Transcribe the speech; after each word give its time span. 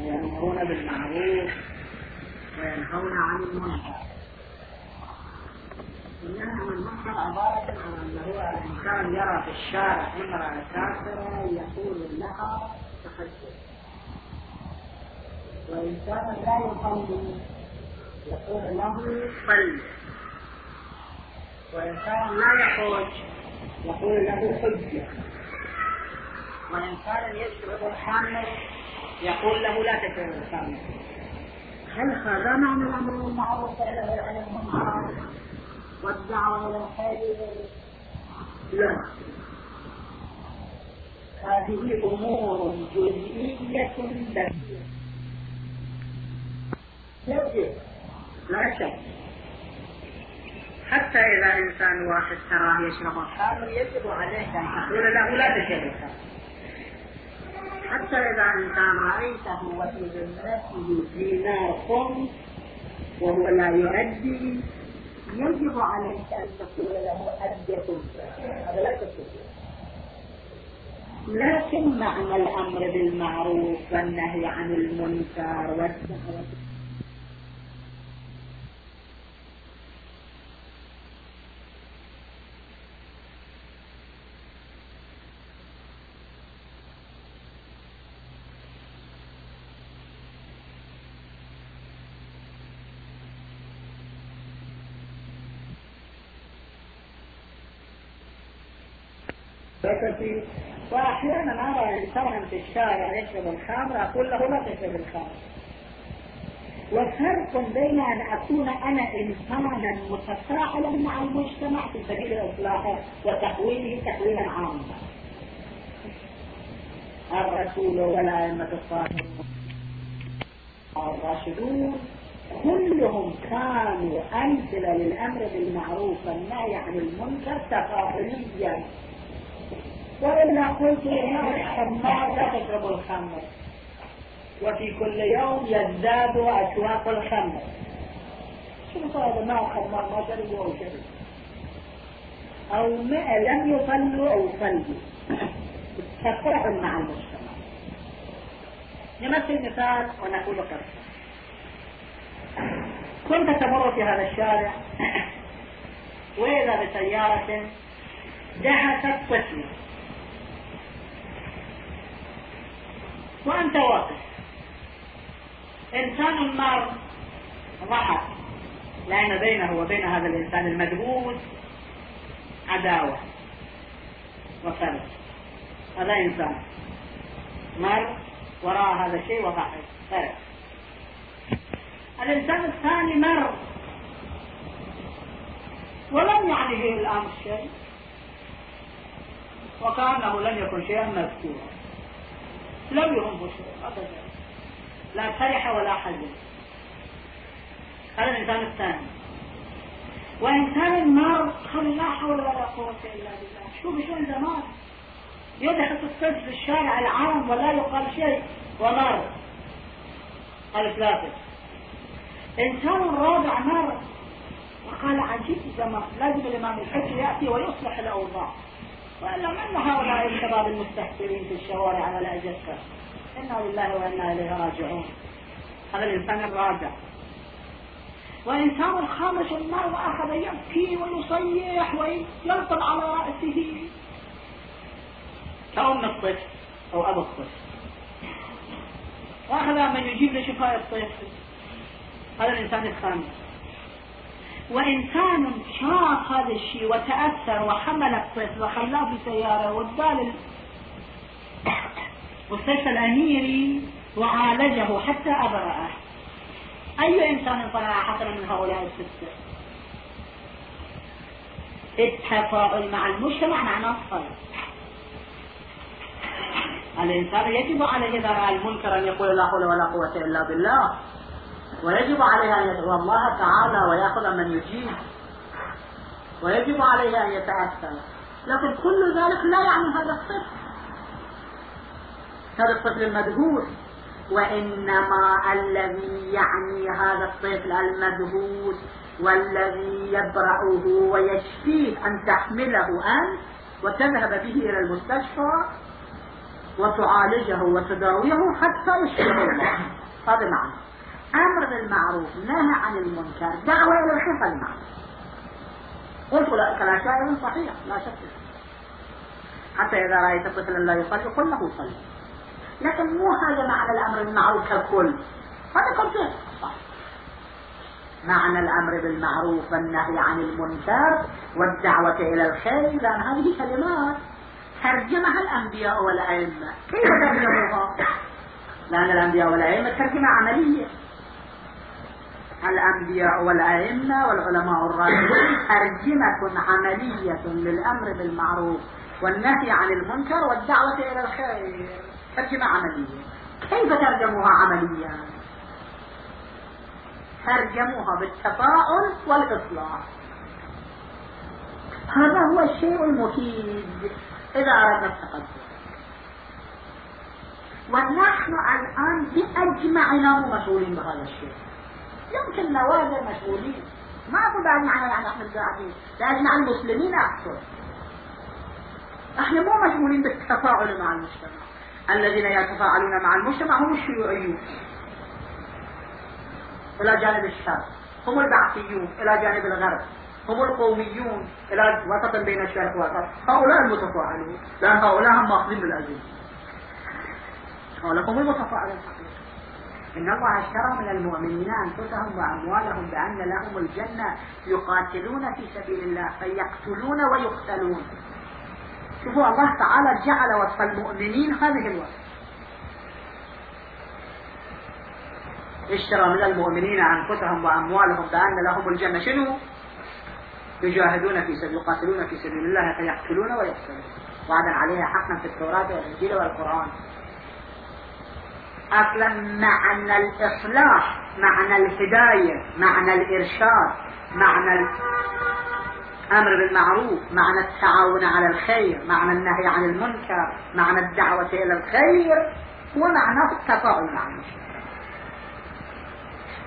ويأمرون 0.00 0.64
بالمعروف 0.64 1.50
وينهون 2.58 3.12
عن 3.12 3.42
المنكر. 3.42 3.96
النهي 6.24 6.42
عن 6.50 6.68
المنكر 6.68 7.10
عبارة 7.10 7.70
عن 7.70 7.92
أنه 8.02 8.50
الإنسان 8.50 9.14
يرى 9.14 9.42
في 9.42 9.50
الشارع 9.50 10.12
امرأة 10.16 10.62
كافرة 10.74 11.48
يقول 11.52 11.96
لها 12.18 12.70
تحدث 13.04 13.56
وإنسان 15.68 16.36
لا 16.44 16.58
يصلي 16.66 17.40
يقول 18.26 18.76
له 18.76 19.30
صل 19.46 19.80
وإنسان 21.74 22.36
لا 22.38 22.52
يخرج 22.66 23.12
يقول 23.84 24.24
له 24.24 24.58
حجة. 24.62 25.06
وإنسان 26.72 27.36
يشرب 27.36 27.92
الخمر 27.92 28.44
يقول 29.22 29.62
له 29.62 29.82
لا 29.82 29.96
تشرب 29.96 30.42
الخمر 30.42 30.78
هل 31.96 32.10
هذا 32.10 32.56
معنى 32.56 32.82
الأمر 32.82 33.22
بالمعروف 33.22 33.80
والنهي 33.80 34.20
عن 34.20 34.44
والدعوة 36.02 36.68
إلى 36.68 36.76
الخير 36.76 37.36
لا. 38.72 39.06
هذه 41.42 42.04
أمور 42.04 42.76
جزئية 42.94 43.92
يجب 47.26 47.72
لا 48.50 48.78
شك. 48.78 48.92
حتى 50.90 51.18
إذا 51.18 51.58
إنسان 51.58 52.06
واحد 52.06 52.36
تراه 52.50 52.80
يشرب 52.80 53.18
الخمر 53.18 53.68
يجب 53.68 54.08
عليك 54.10 54.48
أن 54.56 54.88
تقول 54.88 55.14
له 55.14 55.30
لا 55.36 55.64
تشرب 55.64 55.82
الخمر. 55.82 56.10
حتى 57.90 58.16
إذا 58.16 58.44
إنسان 58.58 58.96
رأيته 58.96 59.60
وفي 59.78 60.04
ذمته 60.18 61.02
في 61.14 61.32
نار 61.44 61.78
خمس 61.88 62.28
وهو 63.20 63.48
لا 63.48 63.68
يؤدي 63.68 64.60
يجب 65.36 65.78
عليك 65.80 66.32
أن 66.32 66.46
تقول 66.58 66.94
له 66.94 67.28
أدية 67.40 67.84
هذا 68.66 68.80
لا 68.82 68.96
تستطيع 68.96 69.46
لكن 71.28 71.98
معنى 71.98 72.36
الأمر 72.36 72.78
بالمعروف 72.78 73.78
والنهي 73.92 74.46
عن 74.46 74.72
المنكر 74.74 75.70
والدعوة 75.70 76.44
وأحيانا 100.92 101.52
أرى 101.52 101.98
انسانا 101.98 102.46
في 102.50 102.60
الشارع 102.60 103.18
يشرب 103.18 103.46
الخمر 103.46 104.02
أقول 104.02 104.30
له 104.30 104.38
لا 104.38 104.62
تشرب 104.62 104.96
الخمر. 104.96 105.30
وفرق 106.92 107.72
بين 107.74 108.00
أن 108.00 108.20
أكون 108.20 108.68
أنا 108.68 109.02
إنسانا 109.14 109.98
متفاعلا 110.10 110.90
مع 110.90 111.22
المجتمع 111.22 111.88
في 111.92 111.98
سبيل 112.08 112.32
الإصلاح 112.32 112.98
وتحويله 113.24 114.02
تحويلا 114.06 114.50
عاما. 114.50 114.96
الرسول 117.32 118.00
والائمه 118.00 118.68
الصالحون 118.72 119.46
الراشدون 120.96 121.96
كلهم 122.62 123.34
كانوا 123.50 124.20
أمثلة 124.34 124.94
للأمر 124.94 125.40
بالمعروف 125.54 126.26
والنهي 126.26 126.74
عن 126.74 126.94
المنكر 126.94 127.58
تفاعليا. 127.70 128.84
وإلا 130.20 130.66
قلت 130.68 131.06
الخمار 131.06 132.34
لا 132.36 132.48
تشرب 132.48 132.86
الخمر. 132.86 133.42
وفي 134.62 134.98
كل 134.98 135.20
يوم 135.20 135.66
يزداد 135.66 136.36
أسواق 136.36 137.08
الخمر. 137.08 137.60
شنو 138.94 139.20
هذا 139.20 139.44
ما 139.44 139.56
خمر 139.56 140.02
ما 140.10 140.24
شربوا 140.28 140.64
أو 140.64 140.72
شربوا 140.72 141.16
أو 142.74 143.02
ما 143.02 143.38
لم 143.38 143.76
يصلوا 143.76 144.32
أو 144.32 144.48
صلوا. 144.60 145.00
تفرح 146.20 146.66
مع 146.66 146.96
المجتمع. 146.96 147.52
نمثل 149.20 149.66
مثال 149.66 150.06
ونقول 150.22 150.60
قصة. 150.60 150.96
كنت 153.28 153.50
تمر 153.60 153.92
في 153.92 154.02
هذا 154.02 154.30
الشارع. 154.30 154.72
وإذا 156.38 156.84
بسيارة 156.84 157.60
دهست 158.62 159.18
طفل 159.30 159.64
وأنت 163.46 163.76
واقف. 163.76 164.16
إنسان 165.94 166.56
مر 166.56 166.88
ضحك 167.90 168.20
لأن 169.08 169.38
بينه 169.38 169.78
وبين 169.78 170.04
هذا 170.04 170.26
الإنسان 170.26 170.66
المدهوس 170.66 171.36
عداوة 172.68 173.18
وفرق 174.64 175.06
هذا 175.98 176.12
إنسان 176.12 176.62
مر 177.80 178.16
وراء 178.62 178.94
هذا 178.96 179.16
الشيء 179.16 179.46
وضحك 179.46 179.80
فرق 180.10 180.34
الإنسان 182.22 182.64
الثاني 182.64 183.14
مر. 183.14 183.50
ولم 186.12 186.48
يعنيه 186.48 186.94
الأمر 187.00 187.30
شيء. 187.44 187.70
وكأنه 189.82 190.40
لم 190.40 190.58
يكن 190.64 190.86
شيئا 190.86 191.06
مذكورا. 191.06 191.75
لم 192.90 193.16
يهمه 193.16 193.48
شيء 193.56 193.66
أبدا. 193.86 194.08
لا 195.14 195.32
فرح 195.32 195.74
ولا 195.74 195.94
حزن 195.94 196.30
هذا 198.16 198.30
الإنسان 198.30 198.62
الثاني 198.62 199.06
وإنسان 200.40 201.02
النار 201.02 201.52
قال 201.74 201.96
لا 201.96 202.02
حول 202.02 202.40
ولا 202.40 202.64
قوة 202.64 202.94
إلا 203.04 203.30
بالله. 203.30 203.66
شوف 203.82 204.06
شلون 204.06 204.26
زمان 204.26 204.62
يدخل 205.60 205.96
الصدق 206.02 206.44
في 206.44 206.50
الشارع 206.50 206.98
العام 206.98 207.50
ولا 207.50 207.72
يقال 207.72 208.04
شيء. 208.16 208.42
ونار 208.80 209.24
قال 210.74 210.96
ثلاثة 210.96 211.28
إنسان 212.58 213.14
رابع 213.14 213.58
مر 213.58 214.00
وقال 214.86 215.20
عجيب 215.20 215.58
زمان 215.78 216.02
لازم 216.20 216.40
الإمام 216.40 216.78
الحج 216.78 217.10
يأتي 217.16 217.48
ويصلح 217.48 217.98
الأوضاع. 217.98 218.50
وإلا 219.22 219.48
من 219.48 219.76
هؤلاء 219.76 220.26
الشباب 220.26 220.66
المستهترين 220.66 221.44
في 221.44 221.54
الشوارع 221.54 222.16
ولا 222.16 222.34
أجسر 222.34 222.78
إنا 223.36 223.60
لله 223.64 223.96
وإنا 223.96 224.32
إليه 224.32 224.50
راجعون. 224.50 225.04
هذا 225.94 226.04
الإنسان 226.04 226.44
الراجع. 226.44 226.90
وإنسان 228.46 228.98
الخامس 228.98 229.52
النار 229.52 229.86
وأخذ 229.86 230.34
يبكي 230.34 230.96
ويصيح 230.96 231.94
وينطل 231.94 232.82
على 232.82 233.02
رأسه. 233.02 233.88
كأم 235.76 236.04
الطفل 236.04 236.38
أو 236.94 237.10
أبو 237.10 237.20
الطفل. 237.20 237.44
وأخذ 239.50 240.00
من 240.00 240.06
يجيب 240.06 240.34
لشفاء 240.34 240.76
الطفل. 240.76 241.26
هذا 242.40 242.52
الإنسان 242.52 242.86
الخامس. 242.86 243.45
وإنسان 244.70 245.52
شاف 245.80 246.32
هذا 246.32 246.52
الشيء 246.52 246.86
وتأثر 246.86 247.62
وحمل 247.68 248.14
الطفل 248.14 248.62
وخلاه 248.62 249.04
في 249.04 249.16
سيارة 249.24 249.72
وداه 249.72 250.26
مستشفى 252.50 252.90
الأميري 252.90 253.82
وعالجه 254.16 254.98
حتى 254.98 255.30
أبرأه. 255.30 255.88
أي 257.00 257.30
إنسان 257.30 257.68
صنع 257.72 258.02
حسنا 258.02 258.30
من 258.30 258.44
هؤلاء 258.50 258.82
الستة؟ 258.82 259.32
التفاعل 261.98 262.90
مع 262.90 263.06
المجتمع 263.06 263.62
معناه 263.62 263.94
الصلاة 264.04 264.36
الإنسان 267.02 267.54
يجب 267.54 267.82
عليه 267.82 268.18
إذا 268.18 268.28
رأى 268.28 268.56
المنكر 268.56 268.98
أن 268.98 269.04
يقول 269.04 269.36
لا 269.36 269.46
حول 269.46 269.64
ولا 269.64 269.84
قوة 269.84 270.24
إلا 270.24 270.48
بالله. 270.48 270.94
ويجب 271.86 272.22
عليه 272.22 272.58
أن 272.58 272.68
يدعو 272.68 272.94
الله 272.94 273.38
تعالى 273.38 273.86
ويأخذ 273.90 274.36
من 274.36 274.52
يجيب. 274.52 274.90
ويجب 276.42 276.82
عليه 276.82 277.24
أن 277.24 277.30
يتأثر. 277.30 277.96
لكن 278.46 278.82
كل 278.82 279.14
ذلك 279.16 279.44
لا 279.44 279.60
يعني 279.60 279.94
هذا 279.94 280.12
الطفل. 280.12 280.56
هذا 282.58 282.72
الطفل 282.76 283.02
المدهوش 283.02 283.64
وإنما 284.30 285.52
الذي 285.52 286.32
يعني 286.32 286.88
هذا 286.98 287.24
الطفل 287.24 287.72
المدهوش 287.72 288.76
والذي 289.20 290.12
يبرأه 290.12 290.86
ويشفيه 291.10 292.06
أن 292.06 292.24
تحمله 292.26 292.88
أنت 292.88 293.40
وتذهب 293.84 294.30
به 294.30 294.52
إلى 294.52 294.78
المستشفى 294.78 295.64
وتعالجه 296.78 297.62
وتداويه 297.62 298.54
حتى 298.54 298.98
يشفيه. 299.04 299.32
هذا 300.28 300.50
معنى. 300.50 300.85
أمر 301.36 301.66
بالمعروف 301.66 302.36
نهى 302.36 302.74
عن 302.84 302.96
المنكر 302.96 303.54
دعوة 303.66 303.94
الخير 304.04 304.46
هذا 304.46 304.54
معنى 304.54 304.86
قلت 306.30 306.48
أولئك 306.48 306.82
الأشياء 306.82 307.34
صحيح 307.42 307.72
لا 307.88 307.98
شك 307.98 308.46
حتى 309.78 309.96
إذا 309.96 310.16
رأيت 310.16 310.46
طفلا 310.46 310.78
لا 310.78 310.94
يصلي 310.94 311.24
قل 311.24 311.50
له 311.50 311.70
صلي. 311.78 311.96
لكن 312.80 313.16
مو 313.18 313.32
هذا 313.32 313.66
معنى 313.68 313.92
الأمر 313.92 314.24
بالمعروف 314.24 314.68
ككل. 314.72 315.14
هذا 315.74 316.02
كونتين 316.02 316.32
صح 316.62 316.72
معنى 318.24 318.58
الأمر 318.58 319.00
بالمعروف 319.02 319.72
والنهي 319.72 320.18
عن 320.18 320.40
المنكر 320.40 321.24
والدعوة 321.56 322.20
إلى 322.20 322.46
الخير 322.46 323.02
لأن 323.02 323.20
هذه 323.22 323.58
كلمات 323.58 324.16
ترجمها 324.82 325.40
الأنبياء 325.40 326.04
والأئمة. 326.04 326.72
كيف 326.90 327.02
ترجموها؟ 327.04 327.96
لأن 328.90 329.10
الأنبياء 329.10 329.50
والأئمة 329.52 329.90
ترجمة 329.90 330.28
عملية. 330.28 330.86
الأنبياء 332.64 333.44
والأئمة 333.44 334.26
والعلماء 334.26 334.86
الراشدين 334.86 335.58
ترجمة 335.68 336.60
عملية 336.60 337.46
للأمر 337.46 338.12
بالمعروف 338.12 338.80
والنهي 339.22 339.70
عن 339.70 339.88
المنكر 339.88 340.44
والدعوة 340.48 340.98
إلى 340.98 341.20
الخير. 341.20 341.88
ترجمة 342.36 342.64
عملية. 342.64 343.22
كيف 343.60 343.92
ترجموها 343.92 344.50
عمليا؟ 344.50 345.16
ترجموها 347.46 348.20
بالتفاؤل 348.20 349.12
والإصلاح. 349.26 350.00
هذا 352.16 352.40
هو 352.52 352.60
الشيء 352.60 353.04
المفيد 353.04 354.12
إذا 354.54 354.72
أردنا 354.72 355.06
التقدم. 355.06 355.46
ونحن 357.92 358.52
الآن 358.52 359.26
بأجمعنا 359.34 360.56
مسؤولين 360.56 360.94
بهذا 360.94 361.22
الشيء. 361.22 361.52
يمكن 362.32 362.72
نوادر 362.72 363.22
مسؤولين 363.24 363.84
ما 364.30 364.38
أقول 364.38 364.64
بأجمعنا 364.64 365.06
نحن 365.06 365.26
نحن 365.26 365.40
القاعدين 365.40 365.92
بأجمع 366.20 366.56
المسلمين 366.56 367.14
أقصد 367.14 367.58
إحنا 369.38 369.60
مو 369.60 369.72
مسؤولين 369.88 370.22
بالتفاعل 370.22 370.98
مع 370.98 371.12
المجتمع. 371.12 371.66
الذين 372.10 372.46
يتفاعلون 372.46 373.22
مع 373.22 373.34
المجتمع 373.34 373.78
هم 373.78 373.94
الشيوعيون. 373.94 374.58
إلى 377.00 377.16
جانب 377.16 377.44
الشرق 377.44 377.84
هم 378.26 378.38
البعثيون 378.38 379.08
إلى 379.18 379.42
جانب 379.42 379.66
الغرب. 379.66 380.00
هم 380.48 380.62
القوميون 380.62 381.50
إلى 381.72 382.04
وسط 382.06 382.36
بين 382.36 382.62
الشرق 382.66 382.96
والغرب. 382.96 383.30
هؤلاء 383.48 383.78
المتفاعلون. 383.86 384.58
لأن 384.82 384.96
هؤلاء 384.96 385.32
هم 385.32 385.48
ماخذين 385.48 385.80
بالأجل 385.80 386.18
هؤلاء 388.04 388.30
هم 388.30 388.38
المتفاعلون. 388.38 388.98
إن 390.16 390.32
الله 390.32 390.58
أشترى 390.58 390.90
من 390.98 391.08
المؤمنين 391.08 391.70
أنفسهم 391.86 392.38
وأموالهم 392.38 393.10
بأن 393.10 393.38
لهم 393.38 393.78
الجنة 393.78 394.36
يقاتلون 394.66 395.54
في 395.54 395.66
سبيل 395.74 396.00
الله 396.00 396.28
فيقتلون 396.38 397.18
ويقتلون. 397.32 398.02
شوفوا 399.24 399.48
الله 399.48 399.78
تعالى 399.78 400.26
جعل 400.26 400.54
وصف 400.60 400.80
المؤمنين 400.80 401.54
هذه 401.54 401.86
الوصف. 401.86 402.26
اشترى 405.90 406.28
من 406.28 406.42
المؤمنين 406.42 407.00
أنفسهم 407.00 407.64
وأموالهم 407.64 408.26
بأن 408.26 408.64
لهم 408.66 408.88
الجنة. 408.88 409.18
شنو؟ 409.18 409.56
يجاهدون 410.82 411.46
في 411.46 411.56
سبيل 411.56 411.74
يقاتلون 411.74 412.26
في 412.26 412.36
سبيل 412.36 412.64
الله 412.64 412.96
فيقتلون 412.96 413.52
ويقتلون. 413.52 414.02
وعدا 414.48 414.70
عليها 414.70 415.06
حقا 415.06 415.40
في 415.42 415.48
التوراة 415.48 415.94
والإنجيل 415.94 416.34
والقرآن. 416.34 416.88
أصلا 418.92 419.28
معنى 419.60 420.16
الإصلاح 420.16 421.20
معنى 421.38 421.76
الهداية 421.76 422.62
معنى 422.78 423.14
الإرشاد 423.14 423.92
معنى 424.34 424.80
الأمر 426.30 426.56
بالمعروف 426.56 427.20
معنى 427.32 427.60
التعاون 427.60 428.24
على 428.24 428.46
الخير 428.46 429.04
معنى 429.08 429.32
النهي 429.32 429.66
عن 429.66 429.84
المنكر 429.84 430.52
معنى 430.74 430.98
الدعوة 430.98 431.48
إلى 431.52 431.72
الخير 431.72 432.52
هو 432.96 433.08
معناه 433.08 433.52
التفاعل 433.52 434.14
مع 434.14 434.36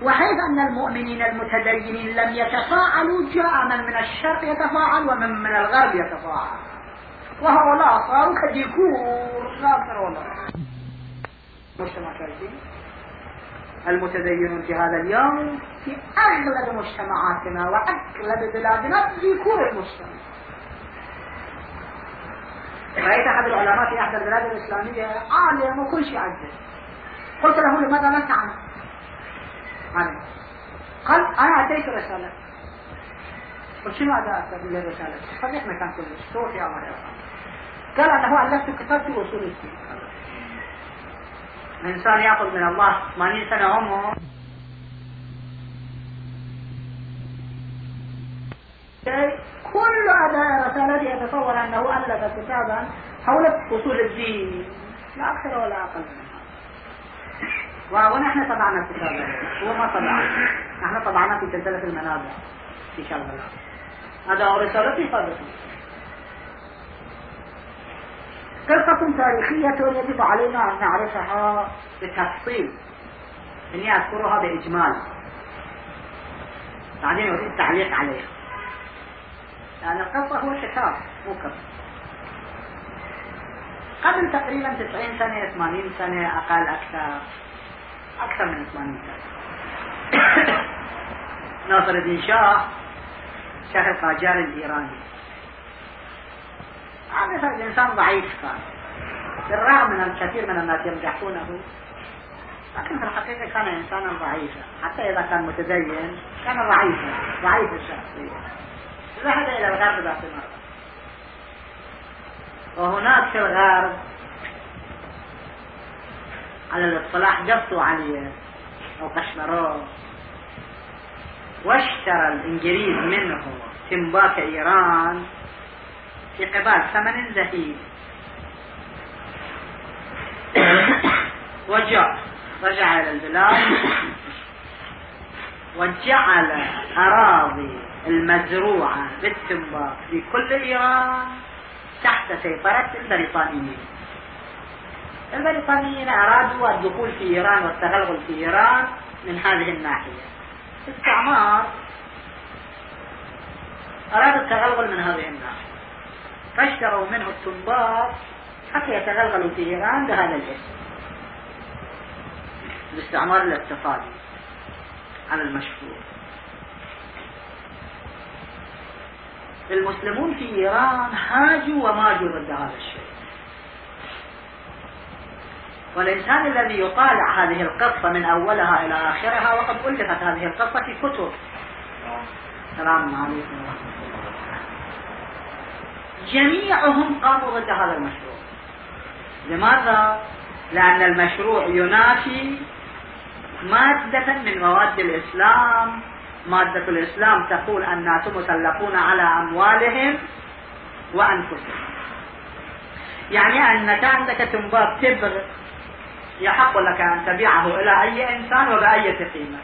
وحيث 0.01 0.37
أن 0.49 0.59
المؤمنين 0.67 1.21
المتدينين 1.21 2.15
لم 2.15 2.33
يتفاعلوا 2.33 3.33
جاء 3.33 3.65
من 3.65 3.85
من 3.85 3.97
الشرق 3.97 4.43
يتفاعل 4.43 5.09
ومن 5.09 5.43
من 5.43 5.55
الغرب 5.55 5.95
يتفاعل. 5.95 6.59
وهؤلاء 7.41 8.07
صاروا 8.07 8.35
كديكور 8.41 9.57
لا 9.61 9.99
ولا 9.99 10.68
مجتمع 11.79 12.11
المتدينون 13.87 14.61
في 14.61 14.75
هذا 14.75 15.01
اليوم 15.01 15.59
في 15.85 15.97
أغلب 16.17 16.75
مجتمعاتنا 16.75 17.69
وأغلب 17.69 18.53
بلادنا 18.53 19.13
ديكور 19.19 19.69
المجتمع. 19.69 20.07
رأيت 22.97 23.27
أحد 23.27 23.45
العلماء 23.45 23.89
في 23.89 23.99
أحد 23.99 24.15
البلاد 24.15 24.45
الإسلامية 24.51 25.07
عالم 25.07 25.79
وكل 25.79 26.05
شيء 26.05 26.17
عجز 26.17 26.51
قلت 27.43 27.57
له 27.57 27.81
لماذا 27.81 28.09
لا 28.09 28.19
تعمل 28.19 28.53
عنه؟ 29.95 30.19
قال 31.07 31.25
أنا 31.39 31.65
أتيت 31.65 31.89
رسالة. 31.89 32.31
قلت 33.85 33.95
شنو 33.95 34.13
هذا 34.13 34.43
أسبب 34.43 34.75
الرسالة؟ 34.75 35.15
صديق 35.41 35.63
مكان 35.63 35.91
كلش. 35.91 36.33
توفي 36.33 36.65
الله 36.65 36.87
يرحمه 36.87 37.19
قال 37.97 38.09
أنه 38.09 38.41
ألفت 38.43 38.83
كتاب 38.83 39.01
في 39.01 39.11
أصول 39.11 39.43
الدين. 39.43 39.77
الإنسان 41.83 42.19
يأخذ 42.19 42.45
من 42.45 42.67
الله 42.67 43.01
80 43.15 43.49
سنة 43.49 43.65
عمره. 43.65 44.15
كل 49.73 50.05
أداء 50.29 50.69
رسالته 50.69 51.09
يتصور 51.09 51.59
أنه 51.59 51.97
ألف 51.97 52.39
كتابا 52.39 52.87
حول 53.25 53.45
أصول 53.47 53.99
الدين 53.99 54.65
لا 55.17 55.31
أكثر 55.31 55.57
ولا 55.57 55.83
أقل. 55.83 56.03
ونحن 57.91 58.45
طبعنا 58.45 58.85
الكتاب. 58.85 59.11
هو 59.63 59.73
ما 59.73 59.87
طبعنا 59.87 60.59
نحن 60.83 61.05
طبعنا 61.05 61.39
في 61.39 61.45
سلسلة 61.51 61.83
المنابع 61.83 62.31
في 62.95 63.03
شغل 63.03 63.39
هذا 64.29 64.45
هو 64.45 64.59
رسالتي 64.59 65.11
صادقة 65.11 65.39
قصة 68.69 69.17
تاريخية 69.17 69.99
يجب 69.99 70.21
علينا 70.21 70.71
أن 70.71 70.79
نعرفها 70.79 71.69
بتفصيل. 72.01 72.71
إني 73.73 73.95
أذكرها 73.95 74.39
بإجمال. 74.39 74.95
بعدين 77.03 77.33
أريد 77.33 77.51
التعليق 77.51 77.95
عليها 77.95 78.27
لأن 79.81 80.01
القصة 80.01 80.39
هو 80.39 80.61
كتاب 80.61 80.93
مو 81.27 81.33
قبل 84.03 84.31
تقريبا 84.31 84.73
90 84.73 85.19
سنة 85.19 85.49
80 85.49 85.91
سنة 85.97 86.37
أقل 86.37 86.67
أكثر. 86.67 87.21
أكثر 88.21 88.45
من 88.45 88.65
80 88.73 88.99
سنة. 89.05 89.19
ناصر 91.69 91.91
الدين 91.91 92.21
شاه 92.21 92.61
شاه 93.73 93.91
القاجار 93.91 94.39
الإيراني. 94.39 95.09
عادة 97.13 97.55
الإنسان 97.55 97.87
ضعيف 97.95 98.25
كان. 98.41 98.59
بالرغم 99.49 99.91
من 99.91 100.01
الكثير 100.01 100.53
من 100.53 100.59
الناس 100.59 100.85
يمدحونه. 100.85 101.59
لكن 102.77 102.99
في 102.99 103.05
الحقيقة 103.05 103.49
كان 103.49 103.67
إنسانا 103.67 104.13
ضعيفا. 104.19 104.61
حتى 104.83 105.09
إذا 105.09 105.21
كان 105.21 105.41
متدين 105.41 106.17
كان 106.45 106.69
ضعيفا. 106.69 107.13
ضعيف 107.43 107.73
الشخصية. 107.73 108.39
ذهب 109.23 109.49
إلى 109.49 109.67
الغرب 109.67 110.03
ذات 110.03 110.17
مرة. 110.17 110.59
وهناك 112.77 113.31
في 113.31 113.39
الغرب 113.39 113.93
على 116.73 116.85
الاصطلاح 116.85 117.41
قصوا 117.41 117.83
عليه 117.83 118.31
أو 119.01 119.07
قشمروه 119.07 119.83
واشترى 121.65 122.27
الإنجليز 122.33 122.97
منه 122.97 123.43
تنباك 123.89 124.39
إيران. 124.39 125.25
في 126.39 126.45
قبال 126.45 126.83
ثمن 126.93 127.33
زهيد. 127.33 127.77
وجاء. 131.67 132.17
رجع 132.63 132.99
إلى 132.99 133.11
البلاد. 133.11 133.55
وجعل 135.77 136.67
أراضي 136.97 137.79
المزروعة 138.07 139.07
بالتنباك 139.21 139.97
في 140.11 140.23
كل 140.31 140.53
إيران 140.53 141.27
تحت 142.03 142.33
سيطرة 142.43 142.91
البريطانيين. 143.01 143.77
البريطانيين 145.33 146.09
أرادوا 146.09 146.69
الدخول 146.69 147.11
في 147.11 147.23
إيران 147.23 147.63
والتغلغل 147.63 148.17
في 148.27 148.33
إيران 148.33 148.85
من 149.27 149.39
هذه 149.39 149.69
الناحية. 149.69 150.23
الاستعمار 150.87 151.65
أراد 154.13 154.35
التغلغل 154.41 154.91
من 154.91 154.99
هذه 154.99 155.27
الناحية. 155.27 155.68
فاشتروا 156.59 157.09
منه 157.09 157.29
التنباط 157.29 158.11
حتى 158.73 158.91
يتغلغلوا 158.91 159.49
في 159.55 159.65
إيران 159.65 160.07
بهذا 160.07 160.35
الاسم. 160.35 160.69
الاستعمار 162.93 163.41
الاقتصادي 163.41 164.11
على 165.31 165.41
المشروع 165.41 165.97
المسلمون 169.71 170.33
في 170.33 170.55
إيران 170.55 171.09
هاجوا 171.29 171.89
وماجوا 171.89 172.29
ضد 172.29 172.51
هذا 172.51 172.73
الشيء. 172.77 173.09
والإنسان 175.95 176.45
الذي 176.47 176.81
يطالع 176.81 177.43
هذه 177.43 177.61
القصة 177.61 178.09
من 178.09 178.25
أولها 178.25 178.85
إلى 178.85 178.93
آخرها 178.93 179.53
وقد 179.53 179.75
ألفت 179.85 180.23
هذه 180.23 180.45
القصة 180.45 180.79
في 180.85 180.95
كتب. 181.01 181.31
السلام 182.71 183.15
عليكم 183.15 183.61
ورحمة 183.61 183.91
الله. 184.03 184.18
جميعهم 186.31 187.19
قاموا 187.23 187.59
ضد 187.59 187.69
هذا 187.69 187.97
المشروع. 187.97 188.39
لماذا؟ 189.49 190.19
لأن 190.73 191.01
المشروع 191.01 191.65
ينافي 191.65 192.57
مادة 193.63 194.33
من 194.33 194.59
مواد 194.59 194.99
الإسلام. 194.99 196.01
مادة 196.47 196.87
الإسلام 196.87 197.45
تقول 197.49 197.83
الناس 197.83 198.27
مسلطون 198.27 198.95
على 198.95 199.21
أموالهم 199.21 200.17
وأنفسهم. 201.13 201.79
يعني 203.31 203.71
أنك 203.71 204.03
عندك 204.03 204.37
تنباب 204.37 204.97
تبغ 205.01 205.31
يحق 206.41 206.77
لك 206.77 207.01
أن 207.01 207.25
تبيعه 207.25 207.67
إلى 207.67 208.01
أي 208.01 208.35
إنسان 208.35 208.73
وبأي 208.73 209.11
قيمة 209.11 209.57